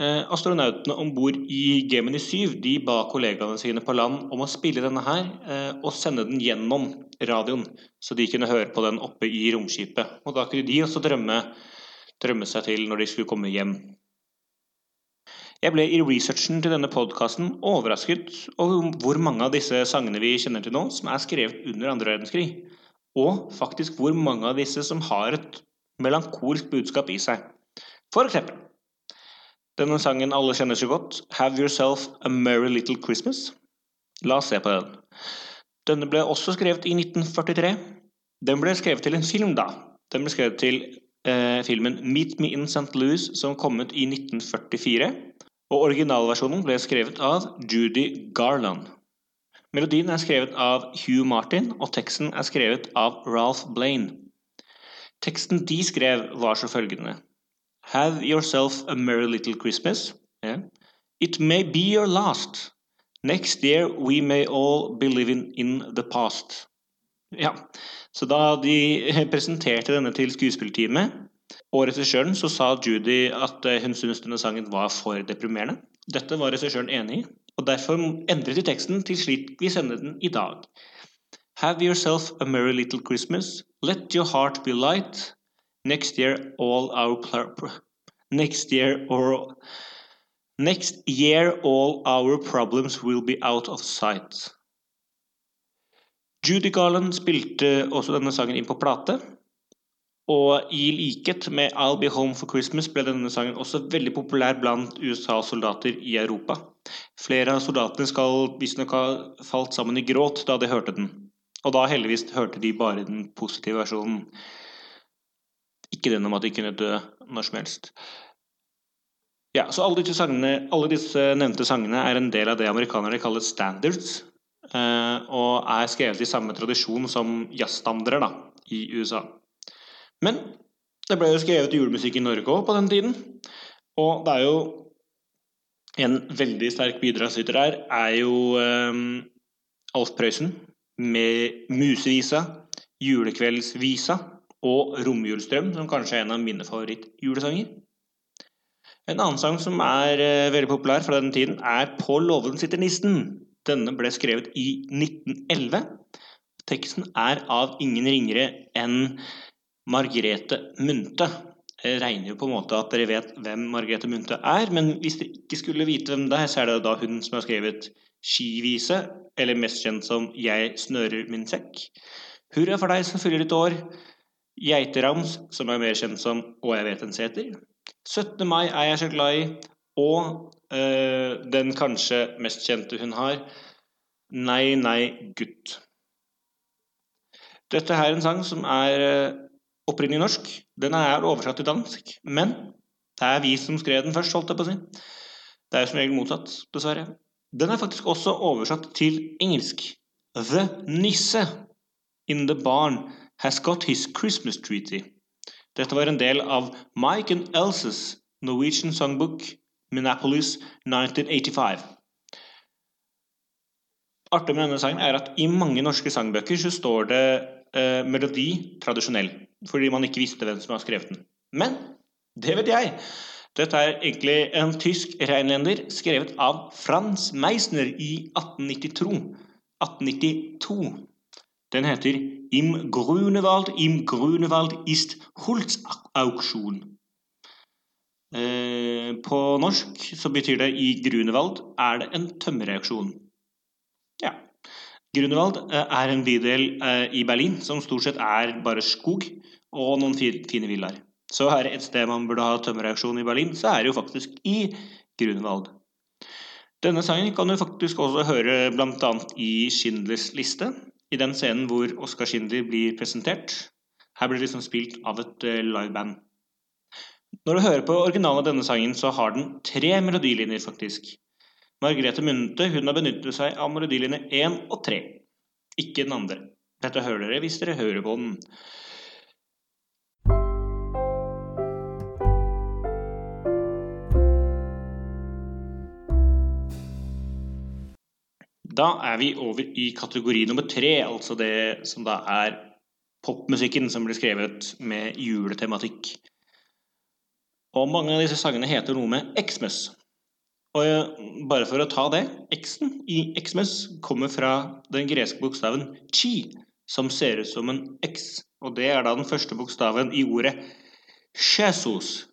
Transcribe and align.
Eh, 0.00 0.22
astronautene 0.32 0.94
om 0.96 1.10
bord 1.12 1.36
i 1.52 1.84
Gemini 1.92 2.16
7 2.24 2.54
de 2.64 2.78
ba 2.80 3.02
kollegaene 3.10 3.60
sine 3.60 3.82
på 3.84 3.92
land 3.92 4.30
om 4.32 4.40
å 4.40 4.46
spille 4.48 4.80
denne 4.80 5.02
her 5.04 5.26
eh, 5.44 5.72
og 5.76 5.92
sende 5.92 6.24
den 6.24 6.38
gjennom 6.40 6.86
radioen, 7.28 7.66
så 8.00 8.16
de 8.16 8.24
kunne 8.32 8.48
høre 8.48 8.70
på 8.72 8.80
den 8.86 8.96
oppe 9.04 9.28
i 9.28 9.50
romskipet. 9.52 10.22
Og 10.24 10.38
Da 10.38 10.46
kunne 10.48 10.64
de 10.64 10.78
også 10.86 11.02
drømme, 11.04 11.36
drømme 12.24 12.48
seg 12.48 12.64
til 12.70 12.86
når 12.88 13.02
de 13.02 13.08
skulle 13.12 13.28
komme 13.28 13.52
hjem. 13.52 13.74
Jeg 15.60 15.74
ble 15.74 15.84
i 15.84 16.00
researchen 16.00 16.64
til 16.64 16.72
denne 16.72 16.88
podkasten 16.88 17.58
overrasket 17.60 18.32
over 18.56 18.96
hvor 19.04 19.20
mange 19.20 19.44
av 19.44 19.52
disse 19.52 19.82
sangene 19.84 20.22
vi 20.24 20.32
kjenner 20.40 20.64
til 20.64 20.72
nå, 20.78 20.86
som 20.96 21.12
er 21.12 21.20
skrevet 21.20 21.68
under 21.74 21.92
andre 21.92 22.14
verdenskrig. 22.14 22.48
Og 23.20 23.52
faktisk 23.52 24.00
hvor 24.00 24.16
mange 24.16 24.48
av 24.48 24.56
disse 24.56 24.80
som 24.88 25.04
har 25.12 25.36
et 25.36 25.60
melankolsk 26.00 26.72
budskap 26.72 27.12
i 27.12 27.20
seg. 27.20 27.44
For 28.16 28.24
eksempel 28.24 28.56
denne 29.80 29.96
sangen 30.02 30.34
alle 30.36 30.54
kjenner 30.56 30.76
så 30.76 30.86
godt, 30.90 31.22
'Have 31.32 31.58
Yourself 31.58 32.08
a 32.20 32.28
Merry 32.28 32.68
Little 32.68 32.96
Christmas'. 32.96 33.52
La 34.22 34.36
oss 34.36 34.50
se 34.52 34.60
på 34.60 34.68
den. 34.68 34.96
Denne 35.88 36.06
ble 36.10 36.20
også 36.20 36.52
skrevet 36.52 36.84
i 36.84 36.92
1943. 36.92 37.76
Den 38.46 38.60
ble 38.60 38.74
skrevet 38.76 39.02
til 39.02 39.14
en 39.14 39.24
film, 39.24 39.54
da. 39.56 39.70
Den 40.12 40.24
ble 40.24 40.30
skrevet 40.30 40.58
til 40.58 40.82
eh, 41.24 41.62
filmen 41.64 41.96
'Meet 42.02 42.40
Me 42.40 42.52
in 42.52 42.68
St. 42.68 42.94
Louis', 42.94 43.30
som 43.40 43.56
kom 43.56 43.80
ut 43.80 43.92
i 43.92 44.04
1944. 44.04 45.12
Og 45.70 45.82
originalversjonen 45.88 46.64
ble 46.64 46.78
skrevet 46.78 47.20
av 47.20 47.56
Judy 47.72 48.32
Garland. 48.34 48.86
Melodien 49.72 50.10
er 50.10 50.18
skrevet 50.18 50.52
av 50.56 50.90
Hugh 50.98 51.24
Martin, 51.24 51.72
og 51.80 51.92
teksten 51.92 52.34
er 52.34 52.42
skrevet 52.42 52.90
av 52.96 53.22
Ralph 53.26 53.72
Blaine. 53.74 54.16
Teksten 55.22 55.64
de 55.64 55.84
skrev, 55.84 56.26
var 56.34 56.54
så 56.54 56.66
følgende 56.66 57.16
Have 57.82 58.22
yourself 58.22 58.84
a 58.88 58.94
merry 58.94 59.26
little 59.26 59.54
Christmas. 59.54 60.12
Yeah. 60.42 60.58
It 61.20 61.40
may 61.40 61.62
be 61.62 61.92
your 61.92 62.06
last. 62.06 62.72
Next 63.22 63.62
year 63.62 63.88
we 63.88 64.20
may 64.20 64.46
all 64.46 64.96
be 64.96 65.08
living 65.08 65.52
in 65.56 65.94
the 65.94 66.02
past. 66.02 66.66
Ja, 67.36 67.54
så 68.12 68.26
da 68.26 68.56
de 68.62 69.26
presenterte 69.32 69.94
denne 69.94 70.12
til 70.12 70.32
skuespillerteamet 70.32 71.12
og 71.72 71.86
regissøren, 71.86 72.34
så 72.34 72.48
sa 72.48 72.72
Judy 72.86 73.30
at 73.30 73.66
eh, 73.66 73.82
hun 73.82 73.94
syntes 73.94 74.22
denne 74.24 74.38
sangen 74.38 74.72
var 74.72 74.88
for 74.88 75.22
deprimerende. 75.26 75.76
Dette 76.14 76.38
var 76.38 76.50
regissøren 76.54 76.88
enig 76.88 77.18
i, 77.18 77.24
og 77.56 77.66
derfor 77.66 78.00
endret 78.00 78.56
de 78.56 78.64
teksten 78.66 79.02
til 79.06 79.18
slik 79.18 79.52
vi 79.60 79.68
sender 79.68 79.96
den 79.96 80.16
i 80.22 80.28
dag. 80.28 80.64
Have 81.60 81.84
yourself 81.84 82.32
a 82.40 82.44
merry 82.44 82.72
little 82.72 83.00
Christmas. 83.06 83.62
Let 83.82 84.14
your 84.14 84.24
heart 84.24 84.64
be 84.64 84.72
light. 84.72 85.34
Next 85.84 86.18
year 86.18 86.54
all 86.58 86.90
our 86.92 87.16
Next 88.30 88.72
year 88.72 89.06
or 89.08 89.56
Next 90.58 91.08
year 91.08 91.58
all 91.62 92.02
our 92.04 92.36
problems 92.38 93.02
will 93.02 93.22
be 93.22 93.38
out 93.42 93.68
of 93.68 93.80
sight. 93.80 94.50
Judy 96.44 96.70
Garland 96.70 97.14
spilte 97.14 97.88
også 97.92 98.12
denne 98.12 98.32
sangen 98.32 98.56
inn 98.56 98.68
på 98.68 98.76
plate. 98.80 99.18
Og 100.30 100.68
i 100.70 100.90
likhet 100.94 101.48
med 101.50 101.72
I'll 101.72 101.98
Be 102.00 102.08
Home 102.12 102.36
for 102.36 102.46
Christmas 102.46 102.88
ble 102.88 103.02
denne 103.08 103.32
sangen 103.32 103.56
også 103.58 103.82
veldig 103.90 104.12
populær 104.14 104.60
blant 104.60 105.00
USAs 105.00 105.50
soldater 105.50 105.96
i 105.96 106.18
Europa. 106.20 106.60
Flere 107.20 107.56
av 107.56 107.64
soldatene 107.64 108.06
skal 108.08 108.52
visstnok 108.60 108.94
ha 108.94 109.04
falt 109.44 109.74
sammen 109.74 109.98
i 109.98 110.04
gråt 110.06 110.44
da 110.48 110.60
de 110.60 110.68
hørte 110.70 110.94
den. 110.96 111.10
Og 111.64 111.74
da 111.76 111.88
heldigvis 111.90 112.28
hørte 112.36 112.60
de 112.62 112.76
bare 112.76 113.04
den 113.08 113.30
positive 113.36 113.82
versjonen. 113.82 114.26
Ikke 115.94 116.12
den 116.12 116.26
om 116.26 116.36
at 116.36 116.44
de 116.46 116.52
kunne 116.54 116.74
dø 116.76 116.98
når 117.30 117.46
som 117.48 117.58
helst. 117.60 117.90
Ja, 119.56 119.66
så 119.74 119.82
alle 119.82 119.98
disse, 119.98 120.14
sangene, 120.14 120.68
alle 120.70 120.90
disse, 120.92 121.22
nevnte 121.34 121.66
sangene 121.66 122.04
er 122.06 122.18
en 122.18 122.30
del 122.30 122.52
av 122.52 122.58
det 122.60 122.68
amerikanerne 122.70 123.18
kaller 123.22 123.42
standards. 123.42 124.20
Eh, 124.70 125.16
og 125.26 125.66
er 125.66 125.90
skrevet 125.90 126.22
i 126.22 126.28
samme 126.28 126.54
tradisjon 126.54 127.08
som 127.10 127.48
jazzstandarder 127.50 128.28
i 128.70 128.84
USA. 128.94 129.24
Men 130.22 130.38
det 131.10 131.18
ble 131.18 131.32
jo 131.32 131.40
skrevet 131.42 131.74
julemusikk 131.74 132.20
i 132.20 132.22
Norge 132.22 132.46
òg 132.46 132.62
på 132.68 132.76
den 132.76 132.90
tiden. 132.92 133.16
Og 133.98 134.22
det 134.26 134.36
er 134.36 134.46
jo 134.46 134.56
en 135.98 136.20
veldig 136.30 136.70
sterk 136.70 137.00
bidragsyter 137.02 137.58
her 137.58 137.78
er 137.90 138.12
jo 138.20 138.34
um, 138.56 139.24
Alf 139.98 140.14
Prøysen 140.14 140.52
med 141.00 141.66
'Musevisa', 141.68 142.44
'Julekveldsvisa' 143.02 144.18
og 144.62 144.98
'Romjulsdrøm', 144.98 145.72
som 145.74 145.88
kanskje 145.88 146.18
er 146.18 146.24
en 146.24 146.34
av 146.36 146.40
mine 146.40 146.64
favorittjulesanger. 146.64 147.68
En 149.08 149.20
annen 149.20 149.38
sang 149.40 149.58
som 149.58 149.80
er 149.80 150.20
uh, 150.20 150.52
veldig 150.54 150.68
populær 150.70 151.02
fra 151.06 151.20
den 151.20 151.32
tiden, 151.32 151.58
er 151.58 151.96
'På 151.98 152.18
låven 152.20 152.58
sitter 152.58 152.78
nissen'. 152.78 153.46
Denne 153.66 153.96
ble 153.96 154.10
skrevet 154.10 154.50
i 154.56 154.86
1911. 154.88 155.84
Teksten 156.66 157.10
er 157.16 157.44
av 157.48 157.76
ingen 157.80 158.06
ringere 158.06 158.46
enn 158.74 159.18
Margrethe 159.90 160.58
Munthe. 160.78 161.28
Jeg 161.82 162.00
regner 162.02 162.28
jo 162.28 162.36
på 162.36 162.46
en 162.48 162.54
måte 162.54 162.76
at 162.76 162.92
dere 162.92 163.08
vet 163.08 163.32
hvem 163.40 163.66
Margrethe 163.72 164.08
Munthe 164.08 164.36
er, 164.44 164.70
men 164.70 164.98
hvis 165.00 165.16
dere 165.20 165.32
ikke 165.40 165.56
skulle 165.56 165.88
vite 165.88 166.12
hvem 166.12 166.28
det 166.30 166.38
er, 166.38 166.46
så 166.46 166.62
er 166.62 166.70
det 166.70 166.82
da 166.84 166.94
hun 167.00 167.22
som 167.24 167.38
har 167.38 167.46
skrevet 167.46 167.90
Skivise, 168.20 169.00
eller 169.40 169.56
mest 169.56 169.80
kjent 169.80 170.04
som 170.04 170.28
Jeg 170.36 170.74
snører 170.78 171.28
min 171.32 171.46
sekk. 171.48 171.86
Hurra 172.54 172.76
for 172.80 172.92
deg 172.92 173.06
som 173.08 173.22
fyller 173.22 173.40
ditt 173.44 173.54
år. 173.56 173.76
Geiterams, 174.58 175.38
som 175.54 175.68
er 175.68 175.80
mer 175.82 175.94
kjent 175.94 176.20
som 176.20 176.42
Og 176.62 176.74
jeg 176.76 176.84
vet 176.84 177.02
en 177.02 177.12
seter. 177.12 177.52
17. 178.08 178.46
mai 178.48 178.66
er 178.68 178.90
jeg 178.90 178.98
så 178.98 179.08
glad 179.12 179.36
i. 179.38 179.44
Og 180.00 180.52
øh, 180.72 181.52
den 181.52 181.74
kanskje 181.76 182.36
mest 182.40 182.66
kjente 182.66 182.98
hun 183.00 183.12
har, 183.12 183.42
Nei, 184.30 184.76
nei, 184.78 185.32
gutt. 185.34 185.80
Dette 187.70 187.94
er 187.94 188.14
en 188.14 188.22
sang 188.22 188.44
som 188.46 188.62
er 188.62 189.02
øh, 189.02 189.38
opprinnelig 189.90 190.20
norsk. 190.22 190.50
Den 190.78 190.94
er 190.94 191.26
oversatt 191.26 191.58
til 191.58 191.66
dansk, 191.66 192.12
men 192.22 192.54
det 193.18 193.26
er 193.26 193.42
vi 193.42 193.56
som 193.58 193.78
skrev 193.78 194.04
den 194.06 194.14
først, 194.14 194.36
holdt 194.36 194.52
jeg 194.52 194.60
på 194.60 194.66
å 194.66 194.68
si. 194.68 194.76
Det 195.70 195.78
er 195.78 195.84
jo 195.84 195.90
som 195.90 196.00
regel 196.00 196.14
motsatt, 196.14 196.54
dessverre. 196.74 197.08
Den 197.50 197.74
er 197.74 197.80
faktisk 197.80 198.06
også 198.06 198.36
oversatt 198.38 198.92
til 198.94 199.18
engelsk. 199.42 199.82
The 200.38 200.68
Nisse 200.86 201.42
in 202.30 202.46
the 202.46 202.54
barn 202.54 203.02
has 203.40 203.60
got 203.60 203.84
his 203.84 204.06
Christmas 204.14 204.56
treaty. 204.56 205.02
Dette 205.76 205.96
var 205.96 206.10
en 206.10 206.18
del 206.20 206.40
av 206.40 206.74
Mike 206.96 207.34
and 207.34 207.56
Elses 207.56 208.18
Norwegian 208.42 208.92
Songbook 208.92 209.42
Minneapolis 209.92 210.56
1985. 210.86 211.80
Artig 214.30 214.54
med 214.54 214.68
denne 214.68 214.78
sangen 214.78 215.02
er 215.02 215.16
at 215.18 215.32
i 215.42 215.48
mange 215.50 215.82
norske 215.82 216.10
sangbøker 216.12 216.58
så 216.60 216.70
står 216.70 217.08
det 217.10 217.24
eh, 217.74 218.06
melodi 218.06 218.78
tradisjonell 218.82 219.32
fordi 219.68 219.90
man 219.92 220.06
ikke 220.06 220.22
visste 220.22 220.46
hvem 220.46 220.60
som 220.62 220.76
har 220.76 220.80
skrevet 220.84 221.10
den. 221.10 221.24
Men 221.52 221.74
det 222.40 222.54
vet 222.56 222.70
jeg. 222.70 222.92
Dette 223.58 223.76
er 223.76 223.96
egentlig 223.98 224.36
en 224.56 224.72
tysk 224.80 225.18
reinlender 225.28 225.82
skrevet 225.92 226.30
av 226.38 226.70
Frans 226.76 227.32
Meisner 227.34 227.90
i 227.98 228.30
1892. 228.38 229.10
1892. 229.82 231.09
Den 231.72 231.84
heter 231.86 232.18
Im 232.50 232.90
Grunewald, 232.90 233.70
im 233.78 234.04
Grunewald 234.04 234.74
ist 234.88 235.18
Holzauksjon. 235.38 236.98
Eh, 238.34 239.14
på 239.26 239.38
norsk 239.58 240.02
så 240.14 240.30
betyr 240.30 240.58
det 240.58 240.70
i 240.78 240.88
Grunewald 241.02 241.62
er 241.78 242.02
det 242.02 242.08
en 242.14 242.26
tømmerreaksjon. 242.42 243.12
Ja. 244.22 244.34
Grunewald 245.14 245.58
eh, 245.70 245.86
er 245.86 246.12
en 246.12 246.24
bydel 246.26 246.66
eh, 246.82 247.06
i 247.14 247.24
Berlin 247.26 247.58
som 247.62 247.82
stort 247.82 248.06
sett 248.06 248.18
er 248.22 248.56
bare 248.66 248.82
skog 248.82 249.26
og 249.70 249.98
noen 250.02 250.14
fine 250.18 250.70
villaer. 250.70 250.98
Så 251.30 251.48
er 251.54 251.66
det 251.66 251.74
et 251.74 251.86
sted 251.86 252.06
man 252.10 252.26
burde 252.26 252.46
ha 252.46 252.58
tømmerreaksjon 252.58 253.18
i 253.22 253.26
Berlin, 253.26 253.54
så 253.54 253.70
er 253.74 253.82
det 253.82 253.92
jo 253.92 253.98
faktisk 253.98 254.38
i 254.42 254.72
Grunewald. 255.18 255.70
Denne 256.82 257.02
sangen 257.06 257.34
kan 257.36 257.50
du 257.50 257.58
faktisk 257.60 257.98
også 257.98 258.24
høre 258.26 258.70
bl.a. 258.74 259.10
i 259.36 259.68
Schindlers 259.70 260.30
liste, 260.38 260.70
i 261.10 261.18
den 261.20 261.34
scenen 261.34 261.66
hvor 261.70 261.92
Oskar 262.04 262.28
Schindler 262.30 262.66
blir 262.66 262.96
presentert. 262.98 263.54
Her 264.18 264.28
blir 264.28 264.38
det 264.38 264.46
liksom 264.46 264.64
spilt 264.64 264.98
av 265.06 265.20
et 265.22 265.46
uh, 265.46 265.62
liveband. 265.64 266.18
Når 267.46 267.56
du 267.56 267.64
hører 267.64 267.84
på 267.86 267.96
originalen 267.96 268.42
av 268.42 268.46
denne 268.46 268.66
sangen, 268.66 268.94
så 268.98 269.12
har 269.14 269.34
den 269.34 269.52
tre 269.64 269.92
melodilinjer, 270.04 270.60
faktisk. 270.62 271.12
Margrethe 271.80 272.22
Munthe 272.26 272.66
hun 272.74 272.90
har 272.90 272.96
benyttet 272.98 273.36
seg 273.36 273.56
av 273.56 273.70
melodilinje 273.72 274.26
1 274.42 274.58
og 274.68 274.82
3, 274.84 274.98
ikke 275.80 276.04
den 276.04 276.16
andre. 276.16 276.40
Dette 276.84 277.04
hører 277.04 277.24
dere 277.26 277.40
hvis 277.44 277.56
dere 277.62 277.78
hører 277.78 278.02
på 278.04 278.16
den. 278.18 278.34
Da 288.80 288.94
er 289.04 289.18
vi 289.20 289.34
over 289.36 289.60
i 289.60 289.90
kategori 289.92 290.46
nummer 290.48 290.64
tre, 290.64 291.02
altså 291.04 291.36
det 291.36 291.86
som 291.88 292.06
da 292.06 292.22
er 292.32 292.56
popmusikken 293.26 293.90
som 293.92 294.06
blir 294.06 294.16
skrevet 294.16 294.70
med 294.80 295.18
juletematikk. 295.20 296.14
Og 297.76 297.90
mange 297.92 298.14
av 298.14 298.22
disse 298.22 298.38
sangene 298.40 298.70
heter 298.70 298.96
noe 298.96 299.10
med 299.10 299.34
Xmas. 299.36 299.90
Og 300.78 301.20
bare 301.50 301.66
for 301.68 301.82
å 301.82 301.88
ta 301.90 302.06
det 302.14 302.22
X-en 302.56 302.94
i 303.10 303.34
Xmas 303.36 303.74
kommer 304.06 304.32
fra 304.32 304.54
den 304.94 305.10
greske 305.10 305.42
bokstaven 305.42 305.88
chi, 306.14 306.54
som 306.88 307.10
ser 307.12 307.42
ut 307.42 307.50
som 307.50 307.68
en 307.68 307.84
X. 308.06 308.46
Og 308.64 308.78
det 308.78 308.88
er 308.94 309.04
da 309.04 309.12
den 309.18 309.28
første 309.28 309.58
bokstaven 309.58 310.14
i 310.16 310.24
ordet 310.24 310.56
Jesus, 311.36 312.30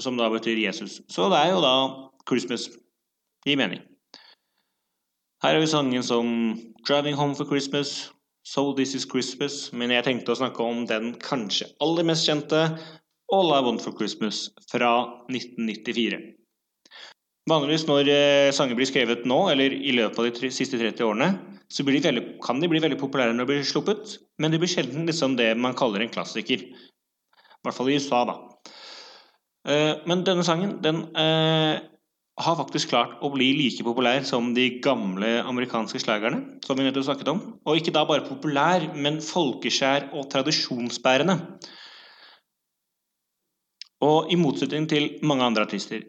som 0.00 0.16
da 0.16 0.32
betyr 0.32 0.64
Jesus. 0.64 1.02
Så 1.12 1.28
det 1.30 1.42
er 1.42 1.52
jo 1.52 1.62
da 1.62 1.76
Christmas 2.24 2.70
i 3.44 3.58
mening. 3.58 3.82
Her 5.42 5.56
har 5.56 5.60
vi 5.60 5.66
sangen 5.66 6.04
som 6.06 6.26
'Driving 6.86 7.16
Home 7.18 7.34
for 7.34 7.44
Christmas', 7.44 8.12
'So 8.46 8.76
This 8.76 8.94
Is 8.94 9.06
Christmas', 9.06 9.72
men 9.72 9.90
jeg 9.90 10.04
tenkte 10.04 10.30
å 10.30 10.38
snakke 10.38 10.62
om 10.62 10.86
den 10.86 11.16
kanskje 11.18 11.66
aller 11.82 12.06
mest 12.06 12.28
kjente 12.28 12.78
'All 13.32 13.50
I 13.50 13.58
Want 13.66 13.82
for 13.82 13.90
Christmas' 13.90 14.50
fra 14.70 14.92
1994. 15.26 16.20
Vanligvis 17.50 17.88
når 17.88 18.06
eh, 18.06 18.52
sanger 18.54 18.78
blir 18.78 18.86
skrevet 18.86 19.26
nå, 19.26 19.50
eller 19.50 19.74
i 19.74 19.90
løpet 19.90 20.18
av 20.18 20.30
de 20.30 20.50
siste 20.54 20.78
30 20.78 21.02
årene, 21.02 21.34
så 21.66 21.82
de 21.82 21.98
veldig, 21.98 22.38
kan 22.38 22.60
de 22.60 22.68
bli 22.70 22.78
veldig 22.78 23.00
populære 23.00 23.34
når 23.34 23.42
de 23.42 23.50
blir 23.50 23.66
sluppet, 23.66 24.18
men 24.38 24.52
de 24.52 24.62
blir 24.62 24.70
sjelden 24.70 25.10
liksom 25.10 25.34
det 25.34 25.56
man 25.58 25.74
kaller 25.74 26.06
en 26.06 26.14
klassiker. 26.14 26.62
I 26.62 27.66
hvert 27.66 27.74
fall 27.74 27.90
i 27.90 27.98
USA, 27.98 28.22
da. 28.30 28.38
Eh, 29.66 30.06
men 30.06 30.22
denne 30.22 30.46
sangen, 30.46 30.78
den 30.86 31.02
eh, 31.18 31.82
har 32.40 32.56
faktisk 32.56 32.88
klart 32.88 33.18
å 33.20 33.28
bli 33.34 33.50
like 33.58 33.84
populær 33.84 34.24
som 34.24 34.52
de 34.56 34.78
gamle 34.84 35.34
amerikanske 35.44 36.00
slagerne, 36.00 36.58
som 36.64 36.78
vi 36.78 36.86
nettopp 36.86 37.04
snakket 37.10 37.30
om. 37.34 37.42
Og 37.68 37.78
ikke 37.78 37.92
da 37.92 38.06
bare 38.08 38.24
populær, 38.24 38.86
men 38.96 39.20
folkeskjær 39.24 40.08
og 40.16 40.30
tradisjonsbærende. 40.32 41.36
Og 44.02 44.32
i 44.32 44.38
motsetning 44.40 44.88
til 44.90 45.12
mange 45.22 45.46
andre 45.46 45.66
artister 45.68 46.08